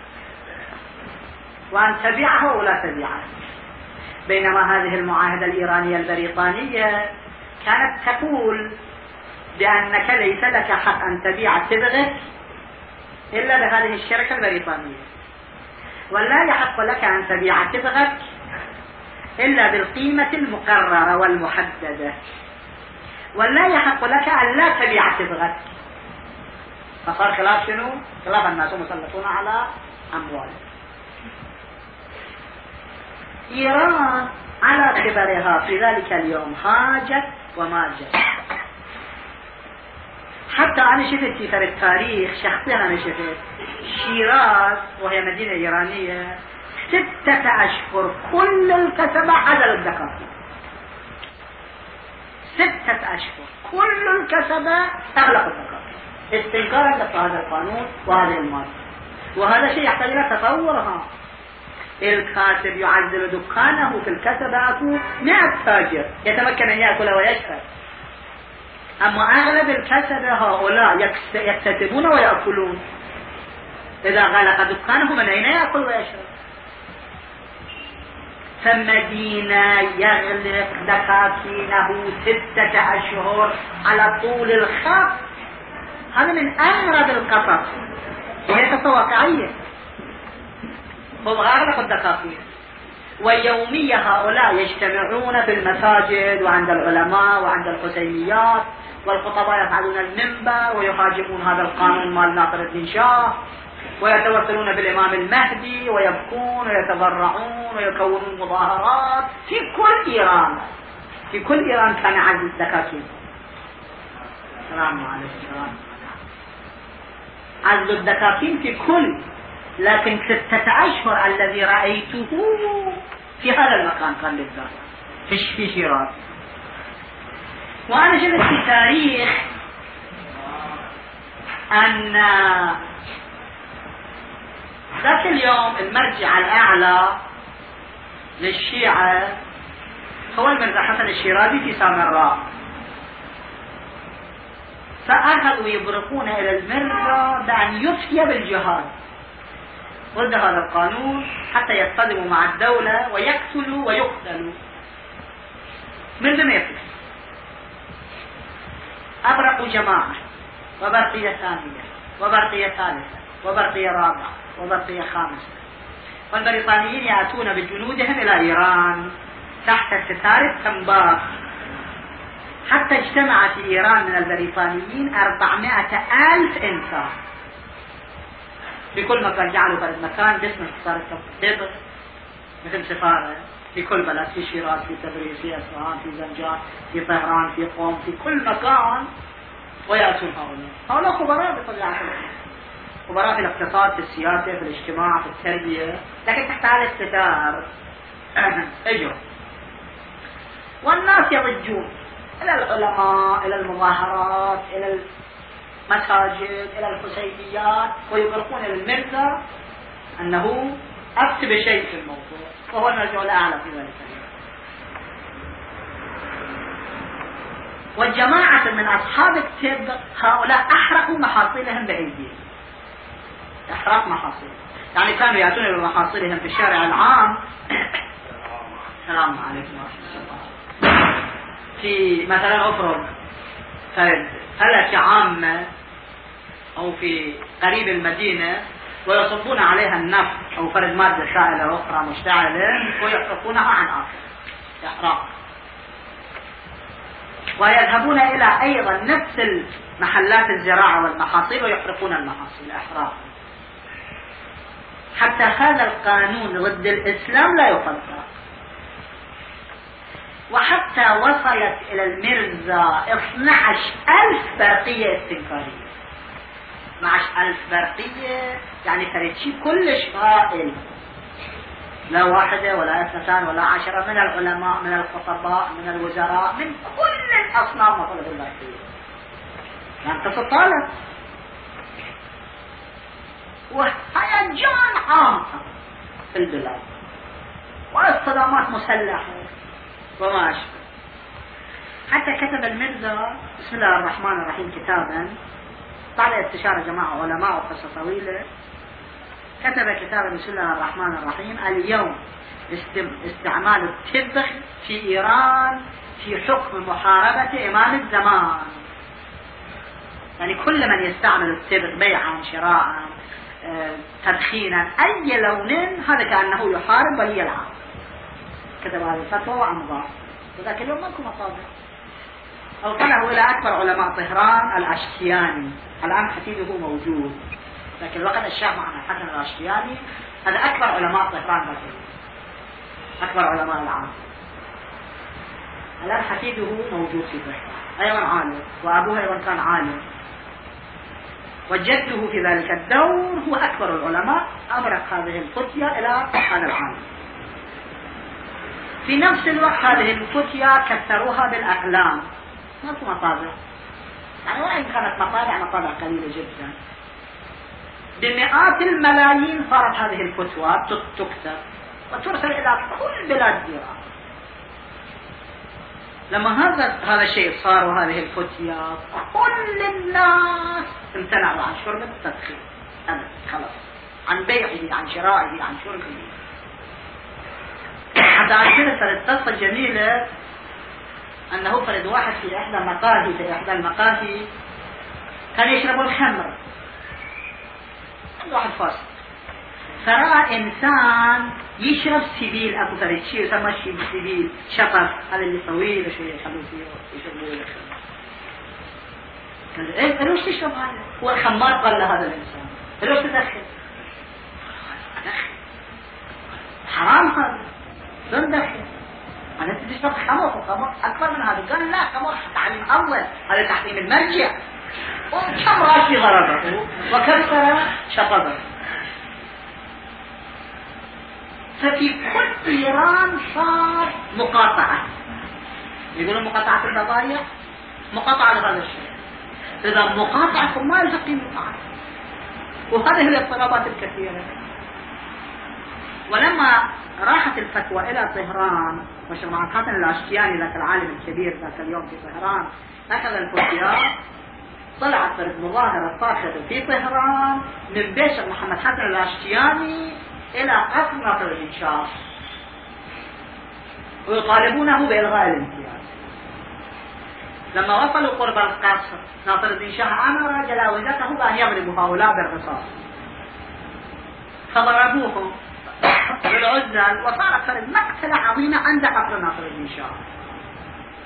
وأن 1.72 1.95
تبيعه 2.03 2.57
ولا 2.57 2.81
تبيعه. 2.84 3.19
بينما 4.27 4.62
هذه 4.62 4.96
المعاهدة 4.96 5.46
الإيرانية 5.46 5.98
البريطانية 5.98 7.10
كانت 7.65 8.00
تقول 8.05 8.72
بأنك 9.60 10.10
ليس 10.10 10.44
لك 10.44 10.72
حق 10.72 11.01
أن 11.01 11.22
تبيع 11.24 11.58
تبغك 11.58 12.13
إلا 13.34 13.58
بهذه 13.58 13.94
الشركة 13.94 14.36
البريطانية. 14.36 14.96
ولا 16.12 16.44
يحق 16.50 16.82
لك 16.82 17.03
أن 17.03 17.27
تبيع 17.27 17.63
تبغك 17.63 18.17
إلا 19.39 19.72
بالقيمة 19.72 20.34
المقررة 20.34 21.17
والمحددة. 21.17 22.13
ولا 23.36 23.67
يحق 23.67 24.05
لك 24.05 24.29
أن 24.29 24.58
لا 24.58 24.86
تبيع 24.86 25.12
تبغك 25.20 25.55
فصار 27.05 27.36
خلاف 27.36 27.67
شنو؟ 27.67 27.89
خلاف 28.25 28.46
الناس 28.46 28.74
مسلطون 28.74 29.24
على 29.25 29.65
أموالهم. 30.13 30.64
إيران 33.51 34.27
على 34.63 35.01
كبرها 35.03 35.59
في 35.67 35.79
ذلك 35.79 36.13
اليوم 36.13 36.55
هاجت 36.65 37.25
وماجت 37.57 38.15
حتى 40.55 40.81
أنا 40.81 41.11
شفت 41.11 41.37
في 41.37 41.57
التاريخ 41.63 42.31
شخصيا 42.43 42.75
أنا 42.75 42.97
شفت 42.97 43.37
شيراز 43.95 44.77
وهي 45.01 45.21
مدينة 45.21 45.51
إيرانية. 45.51 46.37
ستة 46.87 47.63
أشهر 47.65 48.15
كل 48.31 48.71
الكتبة 48.71 49.31
عدا 49.33 49.73
الدكاترة 49.73 50.27
ستة 52.55 53.15
أشهر 53.15 53.45
كل 53.71 54.07
الكتبة 54.21 54.77
أغلق 55.17 55.45
الدكاترة 55.45 55.81
استنكارا 56.33 56.89
لهذا 56.97 57.39
القانون 57.39 57.87
وهذه 58.07 58.37
المادة 58.37 58.69
وهذا 59.37 59.67
شيء 59.73 59.83
يحتاج 59.83 60.09
إلى 60.11 60.37
تطورها. 60.37 61.05
الكاتب 62.01 62.77
يعزل 62.77 63.31
دكانه 63.31 63.99
في 64.03 64.09
الكتبة 64.09 64.99
مئة 65.21 65.65
تاجر 65.65 66.05
يتمكن 66.25 66.69
أن 66.69 66.77
يأكل 66.77 67.13
ويشرب. 67.13 67.59
أما 69.01 69.23
أغلب 69.23 69.69
الكسبة 69.69 70.33
هؤلاء 70.33 71.13
يكتسبون 71.33 72.05
ويأكلون. 72.07 72.79
إذا 74.05 74.23
غلق 74.23 74.63
دكانه 74.63 75.13
من 75.13 75.29
أين 75.29 75.43
يأكل 75.43 75.85
ويشرب؟ 75.85 76.25
فمدينة 78.63 79.81
يغلق 79.81 80.67
دكاكينه 80.83 82.11
ستة 82.25 82.95
أشهر 82.97 83.53
على 83.85 84.19
طول 84.21 84.51
الخط. 84.51 85.11
هذا 86.15 86.31
من 86.33 86.59
أغرب 86.59 87.09
القصص. 87.09 87.67
وهي 88.49 88.71
قصة 88.71 88.89
واقعية. 88.89 89.49
هم 91.25 91.38
أغلق 91.38 91.79
الدكاكين 91.79 92.38
ويوميا 93.22 93.98
هؤلاء 93.98 94.55
يجتمعون 94.55 95.41
في 95.41 95.53
المساجد 95.53 96.41
وعند 96.41 96.70
العلماء 96.70 97.44
وعند 97.44 97.67
الحسينيات 97.67 98.63
والخطباء 99.05 99.65
يفعلون 99.65 99.98
المنبر 99.98 100.77
ويهاجمون 100.77 101.41
هذا 101.41 101.62
القانون 101.62 102.15
مال 102.15 102.36
ناصر 102.36 102.60
الدين 102.60 102.88
شاه 102.88 103.34
ويتوسلون 104.01 104.75
بالإمام 104.75 105.13
المهدي 105.13 105.89
ويبكون 105.89 106.67
ويتضرعون 106.67 107.75
ويكونون 107.75 108.39
مظاهرات 108.39 109.25
في 109.50 109.55
كل 109.77 110.12
إيران. 110.12 110.58
في 111.32 111.39
كل 111.39 111.72
إيران 111.72 111.94
كان 111.94 112.20
عزل 112.20 112.46
الدكاكين 112.46 113.03
السلام 114.60 115.05
عليكم. 115.05 115.75
عزل 117.65 117.98
الدكاكين 117.98 118.60
في 118.62 118.75
كل 118.88 119.22
لكن 119.79 120.20
ستة 120.25 120.86
أشهر 120.86 121.25
الذي 121.25 121.63
رأيته 121.63 122.27
في 123.41 123.51
هذا 123.51 123.75
المكان 123.75 124.15
كان 124.22 124.38
بالذات 124.38 124.70
في 125.29 125.70
شيراز 125.74 126.08
وأنا 127.89 128.17
شفت 128.17 128.48
في 128.48 128.65
تاريخ 128.67 129.29
أن 131.72 132.13
ذاك 135.03 135.25
اليوم 135.25 135.75
المرجع 135.79 136.38
الأعلى 136.38 137.08
للشيعة 138.41 139.27
هو 140.39 140.48
المرزا 140.48 140.82
حسن 140.82 141.05
الشيرازي 141.08 141.60
في 141.60 141.74
سامراء. 141.74 142.38
فأخذوا 145.08 145.67
يبرقون 145.67 146.29
إلى 146.29 146.58
المرزا 146.60 147.44
بأن 147.48 147.75
يفتي 147.75 148.25
بالجهاد. 148.25 148.84
ضد 150.15 150.34
هذا 150.34 150.57
القانون 150.57 151.27
حتى 151.53 151.74
يصطدموا 151.74 152.29
مع 152.29 152.53
الدولة 152.53 153.13
ويقتلوا 153.13 153.88
ويقتلوا. 153.88 154.53
من 156.22 156.50
يقتل 156.50 156.75
أبرقوا 159.25 159.67
جماعة 159.67 160.15
وبرقية 160.81 161.36
ثانية 161.36 161.86
وبرقية 162.22 162.67
ثالثة 162.67 163.17
وبرقية 163.45 163.89
رابعة 163.89 164.29
وبرقية 164.60 165.01
خامسة. 165.01 165.48
والبريطانيين 166.34 167.03
يأتون 167.03 167.53
بجنودهم 167.53 168.19
إلى 168.19 168.39
إيران 168.39 169.12
تحت 169.67 169.93
ستار 170.12 170.41
التنباك 170.51 171.19
حتى 172.69 173.00
اجتمع 173.00 173.48
في 173.48 173.65
إيران 173.65 174.05
من 174.05 174.15
البريطانيين 174.15 175.15
أربعمائة 175.15 175.98
ألف 176.34 176.57
إنسان. 176.63 177.10
في 178.95 179.03
كل 179.03 179.23
مكان 179.23 179.51
جعلوا 179.51 179.79
بلد 179.79 179.95
مكان 180.03 180.37
باسم 180.37 180.67
ستار 180.81 180.95
التنباك 180.95 181.69
مثل 182.65 182.85
سفارة. 182.85 183.35
في 183.73 183.81
كل 183.81 184.05
بلد 184.05 184.27
في 184.27 184.45
شيراز 184.45 184.79
في 184.79 184.95
تبريز 185.03 185.37
في 185.41 185.57
اصفهان 185.57 185.97
في 186.03 186.11
زنجان 186.11 186.59
في 186.93 186.99
طهران 187.05 187.51
في 187.55 187.65
قوم 187.65 187.99
في 188.05 188.11
كل 188.23 188.45
مكان. 188.45 189.05
ويأتون 189.89 190.29
هؤلاء. 190.29 190.69
هؤلاء 190.89 191.11
خبراء 191.11 191.61
بطبيعة 191.61 191.95
خبراء 193.09 193.35
في 193.35 193.39
الاقتصاد 193.41 193.93
في 193.93 193.99
السياسة 193.99 194.43
في 194.45 194.61
الاجتماع 194.61 195.21
في 195.21 195.29
التربية. 195.29 195.99
لكن 196.27 196.47
تحت 196.47 196.65
هذا 196.65 196.83
الستار 196.83 197.65
اجوا. 198.87 199.11
والناس 200.83 201.31
يضجون. 201.31 201.89
إلى 202.41 202.53
العلماء 202.55 203.47
إلى 203.47 203.55
المظاهرات 203.55 204.59
إلى 204.73 204.99
المساجد 205.92 206.70
إلى 206.77 206.88
الحسينيات 206.88 207.92
ويبرقون 208.12 208.65
المرزا 208.65 209.44
أنه 210.20 210.77
افتي 211.18 211.46
بشيء 211.46 211.86
في 211.86 212.00
الموضوع 212.00 212.46
وهو 212.74 212.89
المرجع 212.89 213.22
الأعلى 213.22 213.60
في 213.63 213.70
ذلك 213.70 214.06
والجماعة 217.98 218.72
من 218.72 218.88
أصحاب 218.88 219.38
التب 219.38 219.89
هؤلاء 220.22 220.68
أحرقوا 220.74 221.18
محاصيلهم 221.18 221.86
بأيديهم 221.86 222.46
إحراق 223.72 224.08
محاصيل. 224.08 224.50
يعني 224.96 225.13
كانوا 225.13 225.39
يأتون 225.39 225.65
إلى 225.65 225.77
محاصيلهم 225.77 226.39
في 226.39 226.46
الشارع 226.46 226.86
العام. 226.86 227.38
السلام 229.01 229.38
عليكم 229.50 229.74
ورحمة 229.74 230.22
الله. 230.22 231.15
في 231.82 232.25
مثلا 232.25 232.70
أفرض 232.70 233.06
فلكة 233.95 234.97
عامة 234.97 235.65
أو 236.77 236.91
في 236.91 237.33
قريب 237.63 237.87
المدينة 237.87 238.61
ويصبون 239.07 239.59
عليها 239.59 239.95
النفط 239.95 240.57
أو 240.57 240.69
فرد 240.69 240.95
مادة 240.95 241.25
سائلة 241.33 241.75
أخرى 241.75 242.05
مشتعلة 242.09 242.59
ويحرقونها 243.03 243.61
عن 243.69 243.87
آخر. 243.87 244.17
إحراق. 244.87 245.27
ويذهبون 247.59 248.19
إلى 248.19 248.61
أيضا 248.61 248.91
نفس 248.91 249.65
محلات 249.99 250.49
الزراعة 250.49 251.03
والمحاصيل 251.03 251.63
ويحرقون 251.63 252.13
المحاصيل. 252.13 252.71
إحراقا 252.71 253.25
حتى 255.19 255.43
هذا 255.43 255.83
القانون 255.83 256.63
ضد 256.63 256.85
الإسلام 256.85 257.57
لا 257.57 257.69
يطبق 257.69 258.25
وحتى 260.51 261.11
وصلت 261.19 261.77
إلى 261.91 262.03
المرزا 262.03 263.03
12 263.07 263.79
ألف 264.09 264.59
برقية 264.59 265.17
استنكارية 265.17 265.85
12 266.97 267.25
ألف 267.37 267.57
برقية 267.71 268.59
يعني 268.85 269.05
فريد 269.05 269.35
شيء 269.35 269.59
كلش 269.63 270.15
هائل 270.15 270.75
لا 272.09 272.23
واحدة 272.23 272.75
ولا 272.77 273.01
اثنتان 273.05 273.47
ولا 273.47 273.61
عشرة 273.61 274.05
من 274.07 274.17
العلماء 274.17 274.81
من 274.83 274.93
الخطباء 274.93 275.69
من 275.71 275.89
الوزراء 275.89 276.53
من 276.53 276.65
كل 276.97 277.45
الأصناف 277.45 277.99
مطلب 277.99 278.27
البرقية 278.27 278.85
يعني 280.05 280.19
تتطالب 280.19 280.89
وهيجان 283.71 284.95
عام 285.09 285.43
في 286.33 286.39
البلاد. 286.39 286.79
واصطدامات 287.93 288.69
مسلحة. 288.69 289.25
وما 290.19 290.50
أشبه. 290.50 290.86
حتى 292.12 292.38
كتب 292.38 292.63
المرزا 292.63 293.38
بسم 293.60 293.75
الله 293.75 294.00
الرحمن 294.00 294.41
الرحيم 294.41 294.72
كتابا 294.72 295.29
بعد 296.17 296.45
استشارة 296.45 296.84
جماعة 296.84 297.24
علماء 297.24 297.51
وقصة 297.55 297.88
طويلة 297.95 298.45
كتب 299.63 299.91
كتابا 299.91 300.29
بسم 300.36 300.51
الله 300.51 300.74
الرحمن 300.74 301.17
الرحيم 301.17 301.57
اليوم 301.67 302.15
استعمال 303.25 303.89
التبخ 303.89 304.45
في 304.88 305.01
إيران 305.01 305.81
في 306.25 306.41
حكم 306.41 306.89
محاربة 306.89 307.69
إمام 307.69 308.00
الزمان. 308.00 308.57
يعني 310.39 310.63
كل 310.65 310.89
من 310.89 311.03
يستعمل 311.03 311.50
التبغ 311.50 311.95
بيعا 311.95 312.41
شراء 312.51 312.95
آه، 313.65 313.95
تدخينا 314.25 314.91
أي 315.00 315.41
لون 315.41 315.72
هذا 316.07 316.24
كأنه 316.24 316.72
يحارب 316.72 317.19
ولي 317.19 317.41
العهد 317.41 317.75
كتب 318.86 319.01
هذه 319.01 319.22
الفتوى 319.22 319.56
وأمضى 319.56 320.04
وذاك 320.60 320.82
اليوم 320.82 321.01
ماكو 321.01 321.24
مصادر. 321.24 321.65
أوصله 322.86 323.32
إلى 323.32 323.42
أكبر 323.42 323.70
علماء 323.70 324.10
طهران 324.10 324.77
الأشتياني 324.77 325.70
الآن 326.04 326.30
حفيده 326.30 326.77
موجود. 326.77 327.32
لكن 328.01 328.20
الوقت 328.20 328.46
الشاه 328.46 328.75
معنا 328.75 329.01
حسن 329.10 329.30
الأشتياني 329.30 329.96
هذا 330.46 330.58
أكبر 330.58 330.86
علماء 330.86 331.30
طهران 331.32 331.65
ذاك 331.68 331.77
أكبر 333.30 333.46
علماء 333.46 333.84
العام 333.84 334.08
الآن 336.06 336.22
حفيده 336.22 336.65
موجود 336.92 337.25
في 337.32 337.39
طهران. 337.39 337.75
أيضا 338.01 338.27
عالم. 338.27 338.60
وأبوه 338.84 339.20
أيضا 339.20 339.38
كان 339.46 339.60
عالم. 339.60 340.01
وجدته 341.72 342.27
في 342.27 342.44
ذلك 342.48 342.72
الدور 342.72 343.39
هو 343.50 343.56
أكبر 343.56 343.96
العلماء 343.96 344.48
أبرق 344.72 345.13
هذه 345.13 345.39
الفتية 345.39 346.00
إلى 346.00 346.08
هذا 346.34 346.65
العالم. 346.65 346.98
في 349.05 349.17
نفس 349.17 349.47
الوقت 349.47 349.85
هذه 349.85 350.12
الفتية 350.12 350.77
كسروها 350.89 351.51
بالأقلام. 351.51 352.21
في 352.81 353.05
مطابع. 353.05 353.51
يعني 354.45 354.63
وإن 354.63 354.83
كانت 354.83 355.21
مطابع 355.21 355.57
مطابع 355.57 355.89
قليلة 355.89 356.27
جدا. 356.27 356.74
بمئات 358.21 358.81
الملايين 358.81 359.65
صارت 359.69 359.95
هذه 359.95 360.21
الفتوى 360.21 360.85
تكتب 361.17 361.57
وترسل 362.13 362.51
إلى 362.51 362.89
كل 363.00 363.27
بلاد 363.27 363.69
إيران 363.69 364.05
لما 366.31 366.50
هذا 366.50 367.00
هذا 367.03 367.21
الشيء 367.21 367.57
صار 367.63 367.85
وهذه 367.85 368.19
الفتية 368.19 368.97
كل 369.33 369.81
الناس 369.81 370.85
امتنعوا 371.15 371.62
عن 371.62 371.74
شرب 371.85 372.01
التدخين؟ 372.01 372.57
أبدا 373.09 373.27
خلاص. 373.51 373.71
عن 374.27 374.43
بيعه 374.43 374.97
عن 374.97 375.10
شرائه 375.10 375.63
عن 375.63 375.75
شربه 375.84 376.03
كده 378.15 378.99
صارت 378.99 379.30
قصة 379.30 379.51
جميلة 379.51 380.28
أنه 381.54 381.86
فرد 381.86 382.06
واحد 382.06 382.34
في 382.41 382.58
إحدى 382.58 382.78
مقاهي 382.78 383.34
في 383.38 383.51
إحدى 383.54 383.71
المقاهي. 383.71 384.41
كان 385.58 385.69
يشرب 385.69 385.99
الخمر. 386.01 386.58
واحد 388.51 388.69
فاسد 388.69 389.15
فرأى 390.06 390.58
إنسان 390.58 391.49
يشرب 391.80 392.21
سبيل 392.39 392.75
أكو 392.75 392.95
فرد 392.95 393.21
شيء 393.32 393.41
يسمى 393.41 393.73
شيء 393.84 393.97
سبيل 394.12 394.49
شقف 394.78 395.10
هذا 395.32 395.43
اللي 395.43 395.60
طويل 395.67 396.12
شوية 396.17 396.36
يخلوه 396.36 396.63
فيه؟ 396.71 397.17
يشربوه 397.19 397.65
قال 399.78 399.93
إيه 399.93 400.23
ليش 400.23 400.45
تشرب 400.45 400.71
هذا؟ 400.71 401.04
هو 401.23 401.30
الخمار 401.30 401.73
قال 401.73 401.99
له 401.99 402.06
هذا 402.06 402.25
الإنسان. 402.28 402.65
ليش 403.01 403.19
تدخل؟ 403.19 403.62
حرام 406.88 407.28
هذا. 407.28 407.64
شلون 408.31 408.51
دخل؟ 408.51 408.85
أنا 409.61 409.79
تشرب 409.89 410.13
خمر 410.27 410.57
وخمر 410.57 410.93
أكبر 411.03 411.31
من 411.31 411.41
هذا. 411.41 411.65
قال 411.69 411.91
لا 411.91 411.97
خمر 412.13 412.33
تعليم 412.55 412.83
أول. 412.83 413.23
هذا 413.49 413.67
تحريم 413.69 413.97
المرجع. 413.97 414.51
وكم 415.33 415.83
راشي 415.83 416.17
غرضه؟ 416.17 416.79
وكسر 417.13 417.79
شطبه 418.09 418.53
ففي 421.81 422.09
كل 422.33 422.71
إيران 422.71 423.39
صار 423.55 424.13
مقاطعة. 424.38 425.05
يقولون 426.15 426.43
مقاطعة 426.43 426.85
البضائع؟ 426.85 427.39
مقاطعة 428.13 428.53
لهذا 428.53 428.83
الشيء 428.83 429.15
إذا 429.85 430.15
مقاطعة 430.15 430.83
ما 430.83 430.97
لها 431.03 431.25
قيمة 431.25 431.41
وهذه 432.91 433.21
هي 433.21 433.27
الاضطرابات 433.27 433.88
الكثيرة. 433.88 434.64
ولما 436.31 436.83
راحت 437.21 437.57
الفتوى 437.57 438.11
إلى 438.11 438.29
طهران 438.35 439.05
وشمع 439.31 439.69
حسن 439.69 439.89
الأشتياني 439.89 440.59
ذاك 440.59 440.75
العالم 440.75 441.17
الكبير 441.19 441.57
ذاك 441.61 441.79
اليوم 441.79 442.07
في 442.07 442.15
طهران 442.15 442.65
أخذ 443.11 443.33
الفتيات 443.33 444.11
طلعت 445.01 445.39
مظاهرة 445.59 446.17
صاخبة 446.19 446.67
في 446.69 446.81
طهران 446.81 447.61
من 447.95 448.13
بيت 448.13 448.49
محمد 448.49 448.79
حسن 448.79 449.01
الأشتياني 449.01 450.13
إلى 450.55 450.71
الدين 451.51 451.71
شاه 451.79 452.07
ويطالبونه 454.27 455.07
بإلغاء 455.07 455.47
الامتياز. 455.47 456.05
لما 457.75 458.03
وصلوا 458.03 458.29
قرب 458.29 458.57
القصر 458.57 459.17
ناصر 459.47 459.67
الدين 459.67 459.91
شاه 459.91 460.27
أمر 460.27 460.65
جلاوزته 460.67 461.33
بأن 461.33 461.57
يضربوا 461.57 462.01
هؤلاء 462.01 462.29
بالرصاص. 462.33 462.83
فضربوهم 464.75 465.51
وصارت 467.25 467.69
مقتلة 467.89 468.35
عظيمة 468.35 468.77
عند 468.77 469.05
قصر 469.05 469.38
ناصر 469.39 469.63
الدين 469.63 469.89
شاه 469.97 470.09